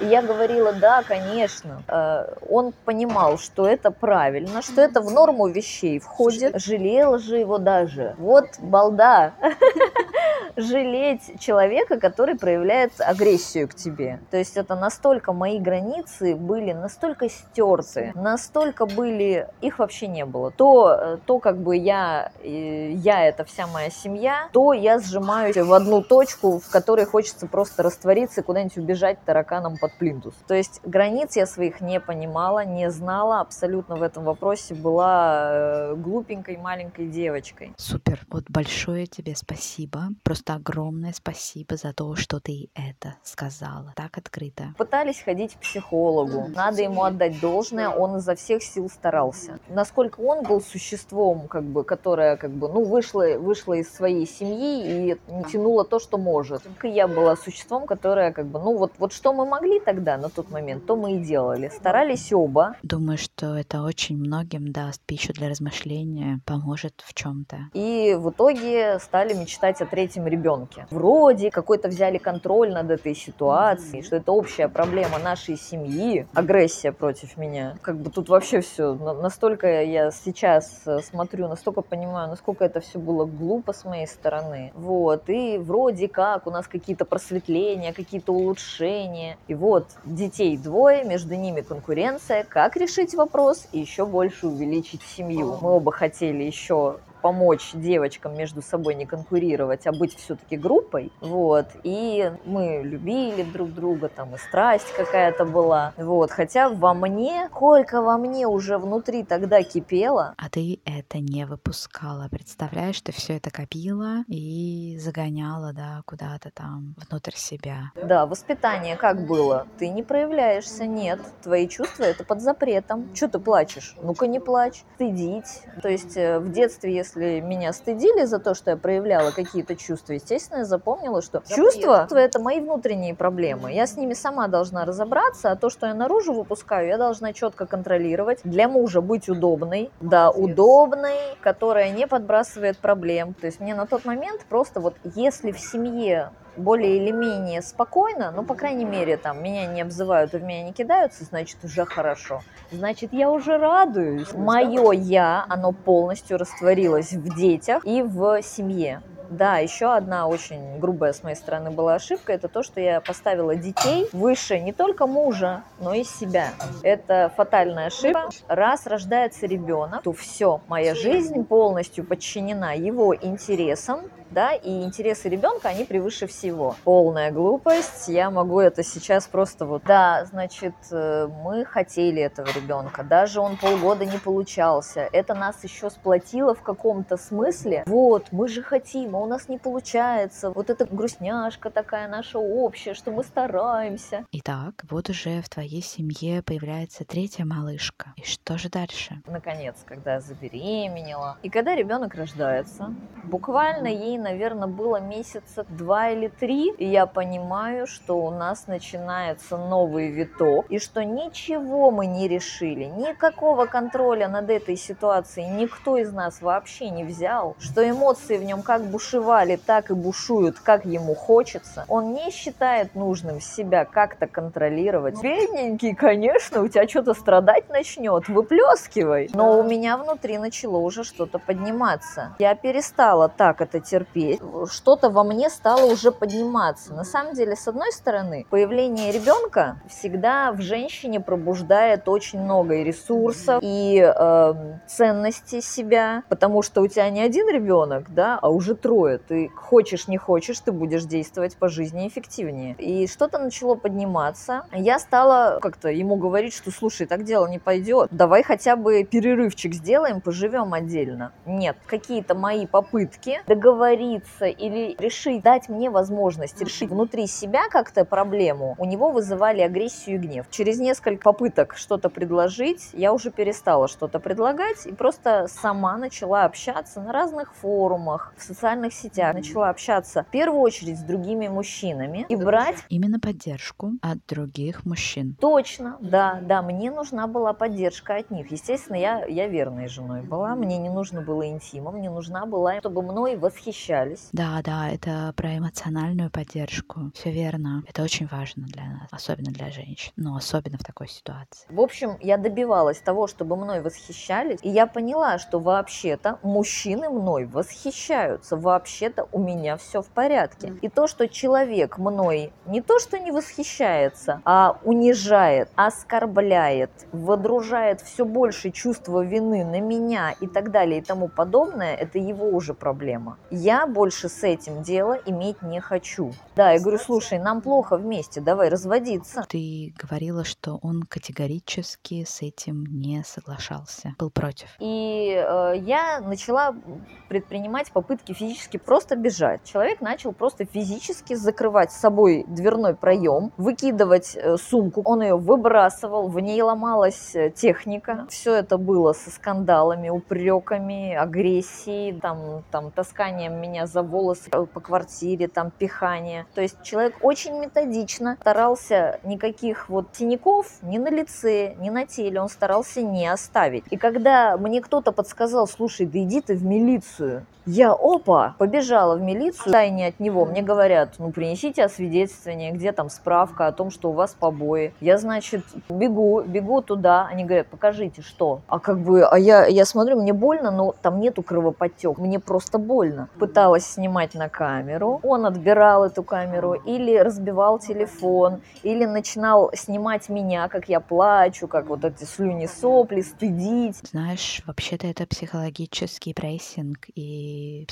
и 0.00 0.06
я 0.06 0.22
говорила, 0.22 0.72
да, 0.72 1.02
конечно, 1.02 1.82
э, 1.86 2.34
он 2.48 2.72
понимал, 2.84 3.38
что 3.38 3.66
это 3.66 3.90
правильно, 3.90 4.62
что 4.62 4.80
это 4.80 5.00
в 5.00 5.10
норму 5.12 5.48
вещей 5.48 5.98
входит, 5.98 6.60
жалела 6.60 7.18
же 7.18 7.38
его 7.38 7.58
даже. 7.58 8.14
Вот 8.18 8.46
балда. 8.58 9.32
жалеть 10.56 11.40
человека, 11.40 11.98
который 11.98 12.36
проявляет 12.36 12.92
агрессию 12.98 13.68
к 13.68 13.74
тебе. 13.74 14.20
То 14.30 14.36
есть 14.36 14.56
это 14.56 14.74
настолько 14.74 15.32
мои 15.32 15.58
границы 15.58 16.34
были 16.36 16.72
настолько 16.72 17.28
стерты, 17.28 18.12
настолько 18.14 18.86
были, 18.86 19.48
их 19.60 19.78
вообще 19.78 20.06
не 20.06 20.24
было. 20.24 20.50
То, 20.50 21.18
то 21.26 21.38
как 21.38 21.58
бы 21.58 21.76
я, 21.76 22.32
я 22.42 23.26
это 23.26 23.44
вся 23.44 23.66
моя 23.66 23.90
семья, 23.90 24.48
то 24.52 24.72
я 24.72 24.98
сжимаюсь 24.98 25.56
в 25.56 25.72
одну 25.72 26.02
точку, 26.02 26.58
в 26.58 26.70
которой 26.70 27.04
хочется 27.04 27.46
просто 27.46 27.82
раствориться, 27.82 28.42
куда-нибудь 28.42 28.78
убежать 28.78 29.18
тараканом 29.24 29.76
под 29.78 29.92
плинтус. 29.98 30.34
То 30.46 30.54
есть 30.54 30.80
границ 30.84 31.36
я 31.36 31.46
своих 31.46 31.80
не 31.80 32.00
понимала, 32.00 32.64
не 32.64 32.90
знала, 32.90 33.40
абсолютно 33.40 33.96
в 33.96 34.02
этом 34.02 34.24
вопросе 34.24 34.74
была 34.74 35.50
э, 35.52 35.94
глупенькой 35.96 36.56
маленькой 36.56 37.06
девочкой. 37.06 37.72
Супер. 37.76 38.20
Вот 38.28 38.44
большое 38.48 39.06
тебе 39.06 39.34
спасибо. 39.36 40.08
Просто 40.44 40.54
огромное 40.54 41.12
спасибо 41.12 41.76
за 41.76 41.92
то, 41.92 42.16
что 42.16 42.40
ты 42.40 42.68
это 42.74 43.14
сказала. 43.22 43.92
Так 43.94 44.18
открыто. 44.18 44.74
Пытались 44.76 45.20
ходить 45.20 45.54
к 45.54 45.58
психологу. 45.60 46.48
Надо 46.54 46.82
ему 46.82 47.04
отдать 47.04 47.40
должное, 47.40 47.88
он 47.88 48.16
изо 48.16 48.34
всех 48.34 48.62
сил 48.62 48.88
старался. 48.88 49.60
Насколько 49.68 50.20
он 50.20 50.42
был 50.42 50.60
существом, 50.60 51.46
как 51.46 51.62
бы, 51.62 51.84
которое 51.84 52.36
как 52.36 52.50
бы, 52.50 52.68
ну, 52.68 52.82
вышло, 52.84 53.24
вышло 53.38 53.74
из 53.74 53.92
своей 53.92 54.26
семьи 54.26 55.12
и 55.12 55.16
тянуло 55.52 55.84
то, 55.84 56.00
что 56.00 56.18
может. 56.18 56.62
И 56.82 56.88
я 56.88 57.06
была 57.06 57.36
существом, 57.36 57.86
которое 57.86 58.32
как 58.32 58.46
бы, 58.46 58.58
ну, 58.58 58.76
вот, 58.76 58.92
вот 58.98 59.12
что 59.12 59.32
мы 59.32 59.46
могли 59.46 59.78
тогда 59.78 60.16
на 60.16 60.28
тот 60.28 60.50
момент, 60.50 60.86
то 60.86 60.96
мы 60.96 61.16
и 61.16 61.18
делали. 61.18 61.68
Старались 61.68 62.32
оба. 62.32 62.74
Думаю, 62.82 63.18
что 63.18 63.54
это 63.56 63.82
очень 63.82 64.16
многим 64.18 64.72
даст 64.72 65.02
пищу 65.02 65.32
для 65.32 65.48
размышления, 65.48 66.40
поможет 66.44 67.02
в 67.06 67.14
чем-то. 67.14 67.68
И 67.74 68.16
в 68.18 68.30
итоге 68.30 68.98
стали 68.98 69.34
мечтать 69.34 69.80
о 69.80 69.86
третьем 69.86 70.31
ребенке. 70.32 70.86
Вроде 70.90 71.50
какой-то 71.50 71.88
взяли 71.88 72.18
контроль 72.18 72.72
над 72.72 72.90
этой 72.90 73.14
ситуацией, 73.14 74.02
что 74.02 74.16
это 74.16 74.32
общая 74.32 74.68
проблема 74.68 75.18
нашей 75.18 75.56
семьи, 75.56 76.26
агрессия 76.34 76.92
против 76.92 77.36
меня. 77.36 77.76
Как 77.82 77.96
бы 77.96 78.10
тут 78.10 78.28
вообще 78.28 78.60
все, 78.60 78.94
настолько 78.94 79.82
я 79.82 80.10
сейчас 80.10 80.82
э, 80.86 80.98
смотрю, 81.00 81.48
настолько 81.48 81.82
понимаю, 81.82 82.28
насколько 82.28 82.64
это 82.64 82.80
все 82.80 82.98
было 82.98 83.24
глупо 83.24 83.72
с 83.72 83.84
моей 83.84 84.06
стороны. 84.06 84.72
Вот, 84.74 85.28
и 85.28 85.58
вроде 85.58 86.08
как 86.08 86.46
у 86.46 86.50
нас 86.50 86.66
какие-то 86.66 87.04
просветления, 87.04 87.92
какие-то 87.92 88.32
улучшения. 88.32 89.36
И 89.48 89.54
вот 89.54 89.86
детей 90.04 90.56
двое, 90.56 91.04
между 91.04 91.34
ними 91.34 91.60
конкуренция. 91.60 92.44
Как 92.44 92.76
решить 92.76 93.14
вопрос 93.14 93.68
и 93.72 93.78
еще 93.78 94.06
больше 94.06 94.46
увеличить 94.46 95.02
семью? 95.02 95.58
Мы 95.60 95.70
оба 95.70 95.92
хотели 95.92 96.42
еще 96.42 96.96
помочь 97.22 97.70
девочкам 97.72 98.36
между 98.36 98.60
собой 98.60 98.94
не 98.94 99.06
конкурировать, 99.06 99.86
а 99.86 99.92
быть 99.92 100.16
все-таки 100.16 100.56
группой. 100.56 101.12
Вот. 101.20 101.66
И 101.84 102.30
мы 102.44 102.82
любили 102.82 103.44
друг 103.44 103.72
друга, 103.72 104.08
там 104.08 104.34
и 104.34 104.38
страсть 104.38 104.92
какая-то 104.96 105.44
была. 105.44 105.94
Вот. 105.96 106.30
Хотя 106.30 106.68
во 106.68 106.92
мне, 106.92 107.46
сколько 107.50 108.02
во 108.02 108.18
мне 108.18 108.46
уже 108.46 108.76
внутри 108.78 109.24
тогда 109.24 109.62
кипело. 109.62 110.34
А 110.36 110.50
ты 110.50 110.80
это 110.84 111.18
не 111.18 111.46
выпускала. 111.46 112.28
Представляешь, 112.30 113.00
ты 113.00 113.12
все 113.12 113.36
это 113.36 113.50
копила 113.50 114.24
и 114.26 114.98
загоняла, 115.00 115.72
да, 115.72 116.02
куда-то 116.04 116.50
там 116.50 116.94
внутрь 116.96 117.36
себя. 117.36 117.92
Да, 117.94 118.26
воспитание 118.26 118.96
как 118.96 119.26
было? 119.26 119.66
Ты 119.78 119.88
не 119.88 120.02
проявляешься, 120.02 120.86
нет. 120.86 121.20
Твои 121.42 121.68
чувства 121.68 122.04
это 122.04 122.24
под 122.24 122.40
запретом. 122.40 123.14
Что 123.14 123.28
ты 123.28 123.38
плачешь? 123.38 123.94
Ну-ка 124.02 124.26
не 124.26 124.40
плачь. 124.40 124.82
Стыдить. 124.96 125.62
То 125.80 125.88
есть 125.88 126.16
э, 126.16 126.38
в 126.38 126.50
детстве, 126.50 126.94
если 126.94 127.11
если 127.14 127.40
меня 127.40 127.72
стыдили 127.72 128.24
за 128.24 128.38
то, 128.38 128.54
что 128.54 128.70
я 128.70 128.76
проявляла 128.76 129.30
какие-то 129.30 129.76
чувства, 129.76 130.14
естественно, 130.14 130.58
я 130.58 130.64
запомнила, 130.64 131.22
что 131.22 131.42
чувства— 131.46 132.06
это 132.10 132.40
мои 132.40 132.60
внутренние 132.60 133.14
проблемы. 133.14 133.72
Я 133.72 133.86
с 133.86 133.96
ними 133.96 134.14
сама 134.14 134.48
должна 134.48 134.84
разобраться, 134.84 135.50
а 135.50 135.56
то, 135.56 135.70
что 135.70 135.86
я 135.86 135.94
наружу 135.94 136.32
выпускаю, 136.32 136.88
я 136.88 136.98
должна 136.98 137.32
четко 137.32 137.66
контролировать. 137.66 138.40
Для 138.44 138.68
мужа 138.68 139.00
быть 139.00 139.28
удобной, 139.28 139.90
да, 140.00 140.30
удобной, 140.30 141.16
которая 141.40 141.90
не 141.90 142.06
подбрасывает 142.06 142.78
проблем. 142.78 143.34
То 143.34 143.46
есть 143.46 143.60
мне 143.60 143.74
на 143.74 143.86
тот 143.86 144.04
момент 144.04 144.44
просто 144.48 144.80
вот 144.80 144.94
если 145.14 145.52
в 145.52 145.60
семье 145.60 146.30
более 146.56 146.96
или 146.96 147.10
менее 147.10 147.62
спокойно, 147.62 148.32
ну, 148.32 148.44
по 148.44 148.54
крайней 148.54 148.84
мере, 148.84 149.16
там, 149.16 149.42
меня 149.42 149.66
не 149.66 149.80
обзывают 149.82 150.34
и 150.34 150.38
в 150.38 150.42
меня 150.42 150.62
не 150.62 150.72
кидаются, 150.72 151.24
значит, 151.24 151.58
уже 151.64 151.84
хорошо. 151.84 152.42
Значит, 152.70 153.12
я 153.12 153.30
уже 153.30 153.58
радуюсь. 153.58 154.32
Мое 154.32 154.92
«я», 154.92 155.44
оно 155.48 155.72
полностью 155.72 156.38
растворилось 156.38 157.12
в 157.12 157.36
детях 157.36 157.84
и 157.84 158.02
в 158.02 158.42
семье. 158.42 159.02
Да, 159.32 159.56
еще 159.56 159.94
одна 159.94 160.26
очень 160.26 160.78
грубая 160.78 161.14
с 161.14 161.22
моей 161.22 161.36
стороны 161.36 161.70
была 161.70 161.94
ошибка, 161.94 162.34
это 162.34 162.48
то, 162.48 162.62
что 162.62 162.80
я 162.80 163.00
поставила 163.00 163.56
детей 163.56 164.06
выше 164.12 164.60
не 164.60 164.72
только 164.72 165.06
мужа, 165.06 165.62
но 165.80 165.94
и 165.94 166.04
себя. 166.04 166.50
Это 166.82 167.32
фатальная 167.34 167.86
ошибка. 167.86 168.28
Раз 168.46 168.86
рождается 168.86 169.46
ребенок, 169.46 170.02
то 170.02 170.12
все, 170.12 170.60
моя 170.68 170.94
жизнь 170.94 171.44
полностью 171.44 172.04
подчинена 172.04 172.72
его 172.74 173.14
интересам, 173.14 174.02
да, 174.32 174.54
и 174.54 174.82
интересы 174.82 175.28
ребенка, 175.28 175.68
они 175.68 175.84
превыше 175.84 176.26
всего. 176.26 176.74
Полная 176.84 177.30
глупость, 177.30 178.08
я 178.08 178.30
могу 178.30 178.60
это 178.60 178.82
сейчас 178.82 179.26
просто 179.26 179.66
вот, 179.66 179.82
да, 179.84 180.24
значит, 180.24 180.74
э, 180.90 181.28
мы 181.44 181.64
хотели 181.64 182.22
этого 182.22 182.46
ребенка, 182.46 183.02
даже 183.02 183.40
он 183.40 183.56
полгода 183.56 184.04
не 184.04 184.18
получался, 184.18 185.08
это 185.12 185.34
нас 185.34 185.62
еще 185.62 185.90
сплотило 185.90 186.54
в 186.54 186.62
каком-то 186.62 187.16
смысле, 187.16 187.84
вот, 187.86 188.28
мы 188.32 188.48
же 188.48 188.62
хотим, 188.62 189.14
у 189.22 189.26
нас 189.26 189.48
не 189.48 189.58
получается, 189.58 190.50
вот 190.50 190.68
эта 190.68 190.84
грустняшка 190.84 191.70
такая 191.70 192.08
наша 192.08 192.38
общая, 192.38 192.94
что 192.94 193.12
мы 193.12 193.22
стараемся. 193.22 194.24
Итак, 194.32 194.84
вот 194.90 195.10
уже 195.10 195.42
в 195.42 195.48
твоей 195.48 195.82
семье 195.82 196.42
появляется 196.42 197.04
третья 197.04 197.44
малышка, 197.44 198.12
и 198.16 198.24
что 198.24 198.58
же 198.58 198.68
дальше? 198.68 199.22
Наконец, 199.26 199.76
когда 199.84 200.14
я 200.14 200.20
забеременела, 200.20 201.38
и 201.42 201.50
когда 201.50 201.76
ребенок 201.76 202.14
рождается, 202.14 202.94
буквально 203.24 203.86
ей 203.86 204.18
наверное, 204.18 204.66
было 204.68 205.00
месяца 205.00 205.64
два 205.68 206.10
или 206.10 206.28
три, 206.28 206.72
и 206.72 206.86
я 206.86 207.06
понимаю, 207.06 207.86
что 207.86 208.18
у 208.18 208.30
нас 208.30 208.66
начинается 208.66 209.56
новый 209.56 210.10
виток, 210.10 210.66
и 210.68 210.78
что 210.78 211.04
ничего 211.04 211.90
мы 211.90 212.06
не 212.06 212.26
решили, 212.26 212.84
никакого 212.84 213.66
контроля 213.66 214.28
над 214.28 214.50
этой 214.50 214.76
ситуацией 214.76 215.48
никто 215.48 215.96
из 215.96 216.12
нас 216.12 216.42
вообще 216.42 216.90
не 216.90 217.04
взял, 217.04 217.56
что 217.60 217.88
эмоции 217.88 218.36
в 218.36 218.42
нем 218.42 218.62
как 218.62 218.82
бушевали, 219.12 219.56
так 219.56 219.90
и 219.90 219.94
бушуют, 219.94 220.58
как 220.58 220.84
ему 220.84 221.14
хочется. 221.14 221.84
Он 221.88 222.14
не 222.14 222.30
считает 222.30 222.94
нужным 222.94 223.40
себя 223.40 223.84
как-то 223.84 224.26
контролировать. 224.26 225.22
Бедненький, 225.22 225.94
конечно, 225.94 226.62
у 226.62 226.68
тебя 226.68 226.88
что-то 226.88 227.14
страдать 227.14 227.68
начнет, 227.68 228.28
выплескивай. 228.28 229.30
Но 229.34 229.58
у 229.58 229.62
меня 229.62 229.96
внутри 229.96 230.38
начало 230.38 230.78
уже 230.78 231.04
что-то 231.04 231.38
подниматься. 231.38 232.34
Я 232.38 232.54
перестала 232.54 233.28
так 233.28 233.60
это 233.60 233.80
терпеть 233.80 234.40
что-то 234.70 235.10
во 235.10 235.24
мне 235.24 235.50
стало 235.50 235.90
уже 235.92 236.10
подниматься. 236.12 236.94
На 236.94 237.04
самом 237.04 237.34
деле, 237.34 237.56
с 237.56 237.68
одной 237.68 237.92
стороны, 237.92 238.46
появление 238.50 239.12
ребенка 239.12 239.76
всегда 239.88 240.52
в 240.52 240.60
женщине 240.60 241.20
пробуждает 241.20 242.08
очень 242.08 242.40
много 242.40 242.76
и 242.76 242.84
ресурсов, 242.84 243.60
и 243.62 244.00
э, 244.02 244.54
ценности 244.86 245.60
себя, 245.60 246.22
потому 246.28 246.62
что 246.62 246.82
у 246.82 246.86
тебя 246.86 247.08
не 247.10 247.22
один 247.22 247.48
ребенок, 247.48 248.12
да, 248.12 248.38
а 248.40 248.50
уже 248.50 248.74
трое. 248.74 248.91
Ты 249.26 249.50
хочешь, 249.54 250.08
не 250.08 250.18
хочешь, 250.18 250.60
ты 250.60 250.72
будешь 250.72 251.04
действовать 251.04 251.56
по 251.56 251.68
жизни 251.68 252.08
эффективнее. 252.08 252.74
И 252.78 253.06
что-то 253.06 253.38
начало 253.38 253.74
подниматься. 253.74 254.66
Я 254.72 254.98
стала 254.98 255.58
как-то 255.60 255.88
ему 255.88 256.16
говорить, 256.16 256.54
что, 256.54 256.70
слушай, 256.70 257.06
так 257.06 257.24
дело 257.24 257.46
не 257.46 257.58
пойдет. 257.58 258.08
Давай 258.10 258.42
хотя 258.42 258.76
бы 258.76 259.04
перерывчик 259.04 259.74
сделаем, 259.74 260.20
поживем 260.20 260.74
отдельно. 260.74 261.32
Нет, 261.46 261.76
какие-то 261.86 262.34
мои 262.34 262.66
попытки 262.66 263.40
договориться 263.46 264.46
или 264.46 264.96
решить, 264.98 265.42
дать 265.42 265.68
мне 265.68 265.90
возможность 265.90 266.60
решить 266.60 266.90
внутри 266.90 267.26
себя 267.26 267.68
как-то 267.70 268.04
проблему, 268.04 268.74
у 268.78 268.84
него 268.84 269.10
вызывали 269.10 269.60
агрессию 269.60 270.16
и 270.16 270.18
гнев. 270.18 270.46
Через 270.50 270.78
несколько 270.78 271.22
попыток 271.22 271.76
что-то 271.76 272.10
предложить, 272.10 272.90
я 272.92 273.12
уже 273.12 273.30
перестала 273.30 273.88
что-то 273.88 274.18
предлагать 274.20 274.86
и 274.86 274.92
просто 274.92 275.46
сама 275.48 275.96
начала 275.96 276.44
общаться 276.44 277.00
на 277.00 277.12
разных 277.12 277.54
форумах, 277.54 278.32
в 278.36 278.42
социальных 278.42 278.81
сетях, 278.90 279.34
начала 279.34 279.68
общаться 279.70 280.24
в 280.24 280.30
первую 280.30 280.60
очередь 280.60 280.98
с 280.98 281.02
другими 281.02 281.48
мужчинами 281.48 282.26
и 282.28 282.36
брать 282.36 282.76
именно 282.88 283.20
поддержку 283.20 283.92
от 284.02 284.18
других 284.26 284.84
мужчин. 284.84 285.36
Точно, 285.40 285.96
да, 286.00 286.40
да, 286.42 286.62
мне 286.62 286.90
нужна 286.90 287.26
была 287.26 287.52
поддержка 287.52 288.16
от 288.16 288.30
них. 288.30 288.50
Естественно, 288.50 288.96
я, 288.96 289.24
я 289.26 289.48
верной 289.48 289.88
женой 289.88 290.22
была, 290.22 290.54
мне 290.54 290.78
не 290.78 290.90
нужно 290.90 291.20
было 291.22 291.46
интима, 291.48 291.90
мне 291.90 292.10
нужна 292.10 292.46
была, 292.46 292.78
чтобы 292.80 293.02
мной 293.02 293.36
восхищались. 293.36 294.28
Да, 294.32 294.60
да, 294.64 294.88
это 294.90 295.32
про 295.36 295.56
эмоциональную 295.58 296.30
поддержку. 296.30 297.10
Все 297.14 297.30
верно. 297.30 297.82
Это 297.86 298.02
очень 298.02 298.26
важно 298.26 298.66
для 298.66 298.84
нас, 298.84 299.08
особенно 299.10 299.50
для 299.52 299.70
женщин, 299.70 300.12
но 300.16 300.36
особенно 300.36 300.78
в 300.78 300.84
такой 300.84 301.08
ситуации. 301.08 301.66
В 301.68 301.80
общем, 301.80 302.16
я 302.20 302.36
добивалась 302.36 302.98
того, 303.00 303.26
чтобы 303.26 303.56
мной 303.56 303.80
восхищались, 303.80 304.58
и 304.62 304.68
я 304.68 304.86
поняла, 304.86 305.38
что 305.38 305.58
вообще-то 305.58 306.38
мужчины 306.42 307.08
мной 307.10 307.46
восхищаются. 307.46 308.56
Вообще-то 308.72 309.28
у 309.32 309.38
меня 309.38 309.76
все 309.76 310.00
в 310.00 310.08
порядке. 310.08 310.72
И 310.80 310.88
то, 310.88 311.06
что 311.06 311.28
человек 311.28 311.98
мной 311.98 312.52
не 312.66 312.80
то, 312.80 312.98
что 312.98 313.18
не 313.18 313.30
восхищается, 313.30 314.40
а 314.44 314.78
унижает, 314.82 315.68
оскорбляет, 315.76 316.90
водружает 317.12 318.00
все 318.00 318.24
больше 318.24 318.70
чувства 318.70 319.24
вины 319.24 319.64
на 319.64 319.80
меня 319.80 320.34
и 320.40 320.46
так 320.46 320.70
далее 320.70 321.00
и 321.00 321.04
тому 321.04 321.28
подобное, 321.28 321.94
это 321.94 322.18
его 322.18 322.48
уже 322.48 322.72
проблема. 322.72 323.36
Я 323.50 323.86
больше 323.86 324.28
с 324.28 324.42
этим 324.42 324.82
дело 324.82 325.18
иметь 325.26 325.60
не 325.62 325.80
хочу. 325.80 326.32
Да, 326.56 326.72
я 326.72 326.80
говорю, 326.80 326.98
слушай, 326.98 327.38
нам 327.38 327.60
плохо 327.60 327.96
вместе, 327.96 328.40
давай 328.40 328.70
разводиться. 328.70 329.44
Ты 329.48 329.94
говорила, 329.98 330.44
что 330.44 330.78
он 330.82 331.02
категорически 331.02 332.24
с 332.24 332.40
этим 332.40 332.86
не 332.86 333.22
соглашался, 333.24 334.14
был 334.18 334.30
против. 334.30 334.68
И 334.78 335.34
э, 335.34 335.74
я 335.76 336.20
начала 336.20 336.74
предпринимать 337.28 337.92
попытки 337.92 338.32
физически 338.32 338.61
просто 338.78 339.16
бежать. 339.16 339.60
Человек 339.64 340.00
начал 340.00 340.32
просто 340.32 340.64
физически 340.64 341.34
закрывать 341.34 341.92
с 341.92 341.96
собой 341.96 342.44
дверной 342.48 342.94
проем, 342.94 343.52
выкидывать 343.56 344.36
э, 344.36 344.56
сумку. 344.56 345.02
Он 345.04 345.22
ее 345.22 345.36
выбрасывал, 345.36 346.28
в 346.28 346.38
ней 346.40 346.60
ломалась 346.62 347.34
э, 347.34 347.50
техника. 347.50 348.26
Все 348.28 348.54
это 348.54 348.78
было 348.78 349.12
со 349.12 349.30
скандалами, 349.30 350.08
упреками, 350.08 351.14
агрессией, 351.14 352.18
там, 352.20 352.64
там, 352.70 352.90
тасканием 352.90 353.60
меня 353.60 353.86
за 353.86 354.02
волосы 354.02 354.50
по 354.50 354.80
квартире, 354.80 355.48
там, 355.48 355.70
пихание. 355.70 356.46
То 356.54 356.60
есть 356.60 356.82
человек 356.82 357.16
очень 357.22 357.58
методично 357.58 358.36
старался 358.40 359.20
никаких 359.24 359.88
вот 359.88 360.08
синяков 360.12 360.66
ни 360.82 360.98
на 360.98 361.08
лице, 361.08 361.74
ни 361.78 361.90
на 361.90 362.06
теле 362.06 362.40
он 362.40 362.48
старался 362.48 363.02
не 363.02 363.26
оставить. 363.26 363.84
И 363.90 363.96
когда 363.96 364.56
мне 364.56 364.80
кто-то 364.80 365.12
подсказал, 365.12 365.66
слушай, 365.66 366.06
да 366.06 366.18
иди 366.18 366.40
ты 366.40 366.54
в 366.54 366.64
милицию, 366.64 367.46
я, 367.64 367.92
опа, 367.92 368.51
побежала 368.58 369.16
в 369.16 369.22
милицию, 369.22 369.72
тайне 369.72 370.08
от 370.08 370.20
него. 370.20 370.44
Мне 370.44 370.62
говорят, 370.62 371.14
ну, 371.18 371.30
принесите 371.30 371.84
освидетельствование, 371.84 372.72
где 372.72 372.92
там 372.92 373.10
справка 373.10 373.66
о 373.66 373.72
том, 373.72 373.90
что 373.90 374.10
у 374.10 374.12
вас 374.12 374.34
побои. 374.38 374.92
Я, 375.00 375.18
значит, 375.18 375.64
бегу, 375.88 376.42
бегу 376.42 376.82
туда. 376.82 377.26
Они 377.26 377.44
говорят, 377.44 377.66
покажите, 377.68 378.22
что. 378.22 378.60
А 378.68 378.78
как 378.78 378.98
бы, 379.00 379.24
а 379.24 379.38
я, 379.38 379.66
я 379.66 379.84
смотрю, 379.84 380.20
мне 380.20 380.32
больно, 380.32 380.70
но 380.70 380.94
там 381.00 381.20
нету 381.20 381.42
кровоподтек. 381.42 382.18
Мне 382.18 382.38
просто 382.38 382.78
больно. 382.78 383.28
Пыталась 383.38 383.86
снимать 383.86 384.34
на 384.34 384.48
камеру. 384.48 385.20
Он 385.22 385.46
отбирал 385.46 386.04
эту 386.04 386.22
камеру 386.22 386.74
или 386.74 387.16
разбивал 387.16 387.78
телефон, 387.78 388.60
или 388.82 389.04
начинал 389.04 389.70
снимать 389.74 390.28
меня, 390.28 390.68
как 390.68 390.88
я 390.88 391.00
плачу, 391.00 391.68
как 391.68 391.88
вот 391.88 392.04
эти 392.04 392.24
слюни 392.24 392.66
сопли, 392.66 393.20
стыдить. 393.20 393.96
Знаешь, 394.10 394.62
вообще-то 394.66 395.06
это 395.06 395.26
психологический 395.26 396.34
прессинг 396.34 397.06
и 397.14 397.86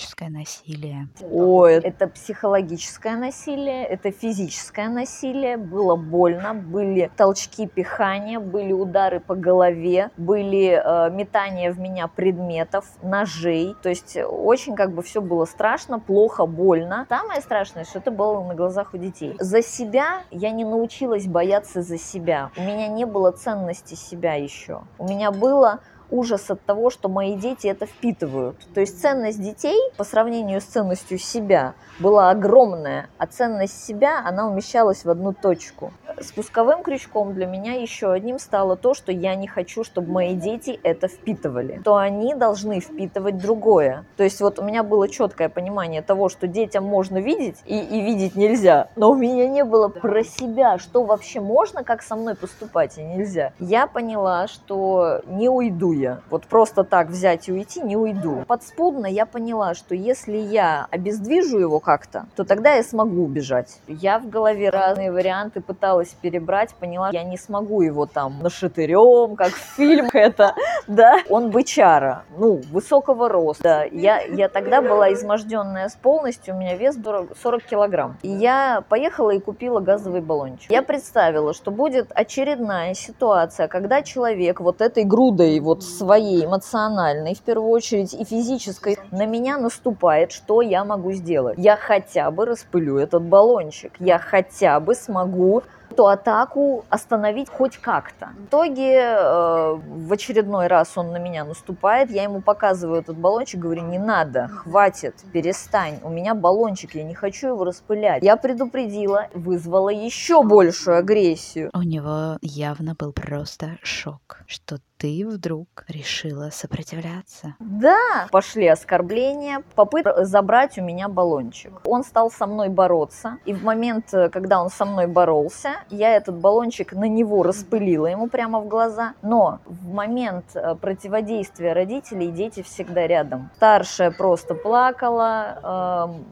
психологическое 0.00 0.30
насилие. 0.30 1.08
Ой, 1.30 1.74
это 1.74 2.06
психологическое 2.06 3.16
насилие, 3.16 3.84
это 3.84 4.10
физическое 4.10 4.88
насилие. 4.88 5.56
Было 5.56 5.96
больно, 5.96 6.54
были 6.54 7.10
толчки 7.16 7.66
пихания, 7.66 8.40
были 8.40 8.72
удары 8.72 9.20
по 9.20 9.34
голове, 9.34 10.10
были 10.16 10.80
э, 10.82 11.10
метания 11.10 11.72
в 11.72 11.78
меня 11.78 12.08
предметов, 12.08 12.86
ножей. 13.02 13.74
То 13.82 13.88
есть 13.88 14.16
очень 14.16 14.74
как 14.74 14.92
бы 14.92 15.02
все 15.02 15.20
было 15.20 15.44
страшно, 15.44 15.98
плохо, 15.98 16.46
больно. 16.46 17.06
Самое 17.08 17.40
страшное, 17.40 17.84
что 17.84 17.98
это 17.98 18.10
было 18.10 18.42
на 18.42 18.54
глазах 18.54 18.94
у 18.94 18.96
детей. 18.96 19.36
За 19.38 19.62
себя 19.62 20.22
я 20.30 20.50
не 20.50 20.64
научилась 20.64 21.26
бояться 21.26 21.82
за 21.82 21.98
себя. 21.98 22.50
У 22.56 22.62
меня 22.62 22.88
не 22.88 23.04
было 23.04 23.32
ценности 23.32 23.94
себя 23.94 24.34
еще. 24.34 24.82
У 24.98 25.06
меня 25.06 25.30
было 25.30 25.80
ужас 26.10 26.50
от 26.50 26.60
того, 26.64 26.90
что 26.90 27.08
мои 27.08 27.36
дети 27.36 27.66
это 27.66 27.86
впитывают. 27.86 28.56
То 28.74 28.80
есть 28.80 29.00
ценность 29.00 29.40
детей 29.40 29.78
по 29.96 30.04
сравнению 30.04 30.60
с 30.60 30.64
ценностью 30.64 31.18
себя 31.18 31.74
была 31.98 32.30
огромная, 32.30 33.08
а 33.18 33.26
ценность 33.26 33.84
себя, 33.84 34.22
она 34.24 34.48
умещалась 34.48 35.04
в 35.04 35.10
одну 35.10 35.32
точку. 35.32 35.92
Спусковым 36.20 36.82
крючком 36.82 37.32
для 37.32 37.46
меня 37.46 37.74
еще 37.80 38.12
одним 38.12 38.38
стало 38.38 38.76
то, 38.76 38.92
что 38.92 39.10
я 39.10 39.34
не 39.34 39.46
хочу, 39.46 39.84
чтобы 39.84 40.12
мои 40.12 40.34
дети 40.34 40.78
это 40.82 41.08
впитывали. 41.08 41.80
То 41.82 41.96
они 41.96 42.34
должны 42.34 42.80
впитывать 42.80 43.38
другое. 43.38 44.04
То 44.18 44.24
есть 44.24 44.40
вот 44.42 44.58
у 44.58 44.62
меня 44.62 44.82
было 44.82 45.08
четкое 45.08 45.48
понимание 45.48 46.02
того, 46.02 46.28
что 46.28 46.46
детям 46.46 46.84
можно 46.84 47.18
видеть 47.18 47.56
и, 47.64 47.78
и 47.78 48.02
видеть 48.02 48.36
нельзя. 48.36 48.88
Но 48.96 49.12
у 49.12 49.14
меня 49.14 49.48
не 49.48 49.64
было 49.64 49.88
про 49.88 50.22
себя, 50.22 50.78
что 50.78 51.04
вообще 51.04 51.40
можно, 51.40 51.84
как 51.84 52.02
со 52.02 52.16
мной 52.16 52.34
поступать 52.34 52.98
и 52.98 53.02
нельзя. 53.02 53.54
Я 53.58 53.86
поняла, 53.86 54.46
что 54.46 55.22
не 55.26 55.48
уйду 55.48 55.92
я. 55.92 56.20
Вот 56.28 56.46
просто 56.46 56.84
так 56.84 57.08
взять 57.08 57.48
и 57.48 57.52
уйти 57.52 57.80
не 57.80 57.96
уйду. 57.96 58.44
Подспудно 58.46 59.06
я 59.06 59.24
поняла, 59.24 59.74
что 59.74 59.94
если 59.94 60.36
я 60.36 60.86
обездвижу 60.90 61.58
его 61.58 61.80
как-то, 61.80 62.26
то 62.36 62.44
тогда 62.44 62.74
я 62.74 62.82
смогу 62.82 63.24
убежать. 63.24 63.80
Я 63.88 64.18
в 64.18 64.28
голове 64.28 64.68
разные 64.68 65.10
варианты 65.10 65.62
пыталась 65.62 66.09
перебрать, 66.16 66.74
поняла, 66.74 67.10
я 67.12 67.24
не 67.24 67.36
смогу 67.36 67.82
его 67.82 68.06
там 68.06 68.40
нашатырем, 68.42 69.36
как 69.36 69.48
в 69.48 69.76
фильмах 69.76 70.14
это, 70.14 70.54
да. 70.86 71.20
Он 71.28 71.50
бычара, 71.50 72.24
ну, 72.36 72.60
высокого 72.70 73.28
роста. 73.28 73.86
Я, 73.90 74.20
я 74.20 74.48
тогда 74.48 74.82
была 74.82 75.12
изможденная 75.12 75.88
с 75.88 75.94
полностью, 75.94 76.54
у 76.54 76.58
меня 76.58 76.76
вес 76.76 76.96
40 77.42 77.62
килограмм. 77.64 78.16
И 78.22 78.28
я 78.28 78.82
поехала 78.88 79.30
и 79.30 79.40
купила 79.40 79.80
газовый 79.80 80.20
баллончик. 80.20 80.70
Я 80.70 80.82
представила, 80.82 81.54
что 81.54 81.70
будет 81.70 82.10
очередная 82.14 82.94
ситуация, 82.94 83.68
когда 83.68 84.02
человек 84.02 84.60
вот 84.60 84.80
этой 84.80 85.04
грудой 85.04 85.58
вот 85.60 85.82
своей 85.82 86.44
эмоциональной, 86.44 87.34
в 87.34 87.42
первую 87.42 87.70
очередь, 87.70 88.14
и 88.14 88.24
физической, 88.24 88.98
на 89.10 89.26
меня 89.26 89.58
наступает, 89.58 90.32
что 90.32 90.62
я 90.62 90.84
могу 90.84 91.12
сделать? 91.12 91.58
Я 91.58 91.76
хотя 91.76 92.30
бы 92.30 92.46
распылю 92.46 92.96
этот 92.96 93.22
баллончик, 93.22 93.92
я 93.98 94.18
хотя 94.18 94.80
бы 94.80 94.94
смогу 94.94 95.62
эту 95.90 96.06
атаку 96.06 96.84
остановить 96.88 97.48
хоть 97.48 97.78
как-то. 97.78 98.30
В 98.38 98.44
итоге 98.46 99.00
э, 99.00 99.74
в 99.74 100.12
очередной 100.12 100.66
раз 100.66 100.96
он 100.96 101.12
на 101.12 101.18
меня 101.18 101.44
наступает, 101.44 102.10
я 102.10 102.22
ему 102.22 102.40
показываю 102.40 103.00
этот 103.00 103.16
баллончик, 103.16 103.60
говорю, 103.60 103.82
не 103.82 103.98
надо, 103.98 104.48
хватит, 104.48 105.16
перестань, 105.32 105.98
у 106.02 106.10
меня 106.10 106.34
баллончик, 106.34 106.94
я 106.94 107.04
не 107.04 107.14
хочу 107.14 107.48
его 107.48 107.64
распылять. 107.64 108.22
Я 108.22 108.36
предупредила, 108.36 109.28
вызвала 109.34 109.90
еще 109.90 110.42
большую 110.42 110.98
агрессию. 110.98 111.70
У 111.74 111.82
него 111.82 112.38
явно 112.42 112.94
был 112.98 113.12
просто 113.12 113.78
шок, 113.82 114.40
что 114.46 114.78
ты 115.00 115.26
вдруг 115.26 115.84
решила 115.88 116.50
сопротивляться. 116.52 117.54
Да, 117.58 118.28
пошли 118.30 118.66
оскорбления, 118.66 119.62
попытка 119.74 120.26
забрать 120.26 120.76
у 120.76 120.82
меня 120.82 121.08
баллончик. 121.08 121.72
Он 121.86 122.04
стал 122.04 122.30
со 122.30 122.46
мной 122.46 122.68
бороться, 122.68 123.38
и 123.46 123.54
в 123.54 123.64
момент, 123.64 124.12
э, 124.12 124.28
когда 124.28 124.62
он 124.62 124.68
со 124.68 124.84
мной 124.84 125.06
боролся, 125.06 125.76
я 125.88 126.14
этот 126.14 126.36
баллончик 126.36 126.92
на 126.92 127.08
него 127.08 127.42
распылила 127.42 128.08
ему 128.08 128.28
прямо 128.28 128.60
в 128.60 128.68
глаза. 128.68 129.14
Но 129.22 129.60
в 129.64 129.88
момент 129.88 130.44
э, 130.54 130.74
противодействия 130.74 131.72
родителей 131.72 132.30
дети 132.30 132.62
всегда 132.62 133.06
рядом. 133.06 133.50
Старшая 133.56 134.10
просто 134.10 134.54
плакала, 134.54 136.10
эм, 136.10 136.26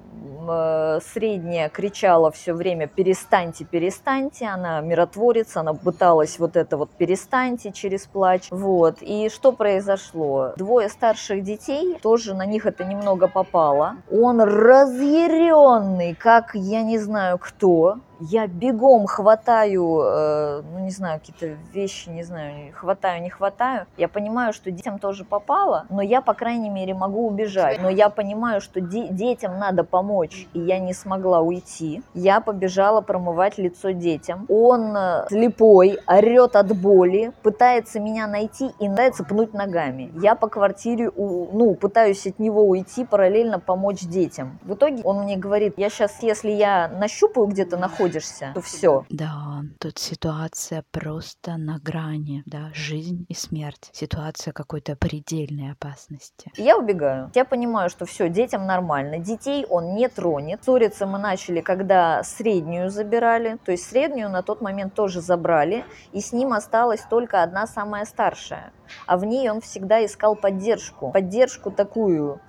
Э, 0.49 1.01
средняя 1.03 1.69
кричала 1.69 2.31
все 2.31 2.55
время 2.55 2.87
«перестаньте, 2.87 3.65
перестаньте», 3.65 4.47
она 4.47 4.81
миротворец, 4.81 5.57
она 5.57 5.75
пыталась 5.75 6.39
вот 6.39 6.57
это 6.57 6.77
вот 6.77 6.91
«перестаньте» 6.91 7.71
через 7.71 8.07
плач, 8.07 8.51
вот. 8.59 8.99
И 9.01 9.29
что 9.29 9.53
произошло? 9.53 10.53
Двое 10.57 10.89
старших 10.89 11.45
детей, 11.45 11.97
тоже 12.03 12.35
на 12.35 12.45
них 12.45 12.67
это 12.67 12.85
немного 12.85 13.29
попало. 13.29 13.97
Он 14.11 14.41
разъяренный, 14.41 16.15
как 16.15 16.55
я 16.55 16.83
не 16.83 16.99
знаю 16.99 17.39
кто, 17.39 17.99
я 18.21 18.47
бегом 18.47 19.07
хватаю, 19.07 20.01
э, 20.03 20.63
ну 20.73 20.79
не 20.81 20.91
знаю, 20.91 21.21
какие-то 21.21 21.59
вещи, 21.73 22.09
не 22.09 22.23
знаю, 22.23 22.73
хватаю, 22.75 23.23
не 23.23 23.31
хватаю. 23.31 23.87
Я 23.97 24.09
понимаю, 24.09 24.53
что 24.53 24.71
детям 24.71 24.99
тоже 24.99 25.25
попало, 25.25 25.87
но 25.91 26.03
я, 26.03 26.21
по 26.21 26.35
крайней 26.35 26.71
мере, 26.71 26.95
могу 26.95 27.27
убежать. 27.27 27.79
Но 27.81 27.89
я 27.89 28.09
понимаю, 28.09 28.61
что 28.61 28.81
де- 28.81 29.09
детям 29.09 29.59
надо 29.59 29.85
помочь, 29.85 30.47
и 30.53 30.61
я 30.61 30.79
не 30.79 30.93
смогла 30.93 31.41
уйти. 31.41 32.03
Я 32.15 32.41
побежала 32.41 33.01
промывать 33.01 33.59
лицо 33.59 33.91
детям. 33.91 34.47
Он 34.49 34.97
э, 34.97 35.27
слепой, 35.29 35.99
орет 36.07 36.57
от 36.57 36.77
боли, 36.77 37.33
пытается 37.43 38.01
меня 38.01 38.27
найти 38.27 38.71
и 38.81 38.89
пытается 38.89 39.25
пнуть 39.25 39.55
ногами. 39.55 40.11
Я 40.21 40.35
по 40.35 40.49
квартире, 40.49 41.11
ну, 41.17 41.75
пытаюсь 41.75 42.27
от 42.27 42.39
него 42.39 42.63
уйти, 42.63 43.05
параллельно 43.05 43.61
помочь 43.61 44.01
детям. 44.01 44.59
В 44.63 44.75
итоге 44.75 45.03
он 45.05 45.23
мне 45.23 45.37
говорит, 45.37 45.75
я 45.77 45.89
сейчас, 45.89 46.23
если 46.23 46.51
я 46.51 46.89
нащупаю 46.89 47.47
где-то 47.47 47.77
находится, 47.77 48.08
находишься, 48.09 48.53
то 48.55 48.61
все. 48.61 49.05
Да, 49.11 49.63
тут 49.79 49.99
ситуация 49.99 50.85
просто 50.91 51.57
на 51.57 51.79
грани, 51.79 52.43
да, 52.47 52.71
жизнь 52.75 53.27
и 53.29 53.35
смерть. 53.35 53.91
Ситуация 53.93 54.53
какой-то 54.53 54.97
предельной 54.97 55.73
опасности. 55.73 56.51
Я 56.57 56.77
убегаю. 56.77 57.31
Я 57.35 57.45
понимаю, 57.45 57.91
что 57.91 58.07
все, 58.07 58.29
детям 58.29 58.67
нормально. 58.67 59.19
Детей 59.19 59.67
он 59.69 59.95
не 59.95 60.09
тронет. 60.09 60.65
Ссориться 60.65 61.07
мы 61.07 61.19
начали, 61.19 61.61
когда 61.61 62.23
среднюю 62.23 62.91
забирали. 62.91 63.59
То 63.65 63.73
есть 63.73 63.89
среднюю 63.89 64.31
на 64.31 64.43
тот 64.43 64.61
момент 64.61 64.95
тоже 64.95 65.21
забрали. 65.21 65.85
И 66.13 66.21
с 66.21 66.33
ним 66.33 66.53
осталась 66.53 67.03
только 67.09 67.43
одна 67.43 67.67
самая 67.67 68.05
старшая. 68.05 68.73
А 69.07 69.17
в 69.17 69.25
ней 69.25 69.51
он 69.51 69.61
всегда 69.61 70.05
искал 70.05 70.35
поддержку. 70.37 71.11
Поддержку 71.13 71.71
такую 71.71 72.41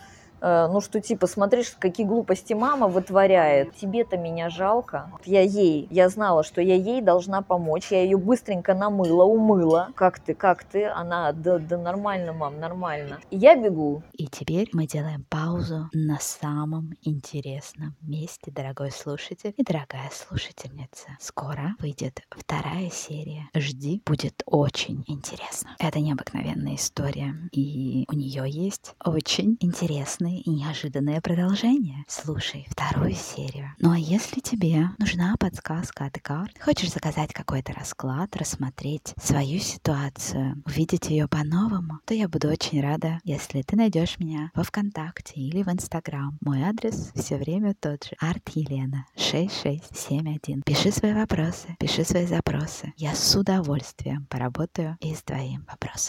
ну 0.41 0.81
что 0.81 1.01
типа, 1.01 1.27
смотришь, 1.27 1.75
какие 1.77 2.05
глупости 2.05 2.53
мама 2.53 2.87
вытворяет, 2.87 3.75
тебе-то 3.75 4.17
меня 4.17 4.49
жалко. 4.49 5.11
Я 5.25 5.41
ей, 5.41 5.87
я 5.91 6.09
знала, 6.09 6.43
что 6.43 6.61
я 6.61 6.75
ей 6.75 7.01
должна 7.01 7.41
помочь, 7.41 7.91
я 7.91 8.03
ее 8.03 8.17
быстренько 8.17 8.73
намыла, 8.73 9.23
умыла. 9.23 9.89
Как 9.95 10.19
ты, 10.19 10.33
как 10.33 10.63
ты? 10.63 10.85
Она, 10.85 11.31
да, 11.33 11.59
да 11.59 11.77
нормально, 11.77 12.33
мам, 12.33 12.59
нормально. 12.59 13.19
И 13.29 13.37
я 13.37 13.55
бегу. 13.55 14.03
И 14.13 14.27
теперь 14.27 14.69
мы 14.73 14.87
делаем 14.87 15.25
паузу 15.29 15.89
на 15.93 16.19
самом 16.19 16.93
интересном 17.03 17.95
месте, 18.01 18.51
дорогой 18.51 18.91
слушатель 18.91 19.53
и 19.57 19.63
дорогая 19.63 20.09
слушательница. 20.11 21.07
Скоро 21.19 21.75
выйдет 21.79 22.21
вторая 22.29 22.89
серия. 22.89 23.49
Жди, 23.55 24.01
будет 24.05 24.43
очень 24.45 25.03
интересно. 25.07 25.75
Это 25.79 25.99
необыкновенная 25.99 26.75
история, 26.75 27.35
и 27.51 28.05
у 28.09 28.15
нее 28.15 28.43
есть 28.47 28.95
очень 29.03 29.57
интересные 30.29 30.41
и 30.41 30.49
неожиданные 30.49 31.21
продолжения. 31.21 32.05
Слушай 32.07 32.65
вторую 32.69 33.13
серию. 33.13 33.73
Ну 33.79 33.91
а 33.91 33.97
если 33.97 34.39
тебе 34.39 34.89
нужна 34.97 35.35
подсказка 35.37 36.05
от 36.05 36.19
карт, 36.21 36.51
хочешь 36.61 36.91
заказать 36.91 37.33
какой-то 37.33 37.73
расклад, 37.73 38.35
рассмотреть 38.35 39.13
свою 39.21 39.59
ситуацию, 39.59 40.61
увидеть 40.65 41.09
ее 41.09 41.27
по-новому, 41.27 41.99
то 42.05 42.13
я 42.13 42.27
буду 42.27 42.49
очень 42.49 42.81
рада, 42.81 43.19
если 43.23 43.61
ты 43.61 43.75
найдешь 43.75 44.19
меня 44.19 44.51
во 44.53 44.63
ВКонтакте 44.63 45.39
или 45.39 45.63
в 45.63 45.69
Инстаграм. 45.69 46.37
Мой 46.41 46.61
адрес 46.63 47.11
все 47.15 47.37
время 47.37 47.75
тот 47.79 48.05
же. 48.05 48.11
Арт 48.19 48.49
Елена 48.49 49.05
6671. 49.15 50.63
Пиши 50.63 50.91
свои 50.91 51.13
вопросы, 51.13 51.75
пиши 51.79 52.03
свои 52.03 52.25
запросы. 52.25 52.93
Я 52.97 53.15
с 53.15 53.35
удовольствием 53.35 54.25
поработаю 54.29 54.97
и 54.99 55.13
с 55.13 55.23
твоим 55.23 55.65
вопросом. 55.69 55.99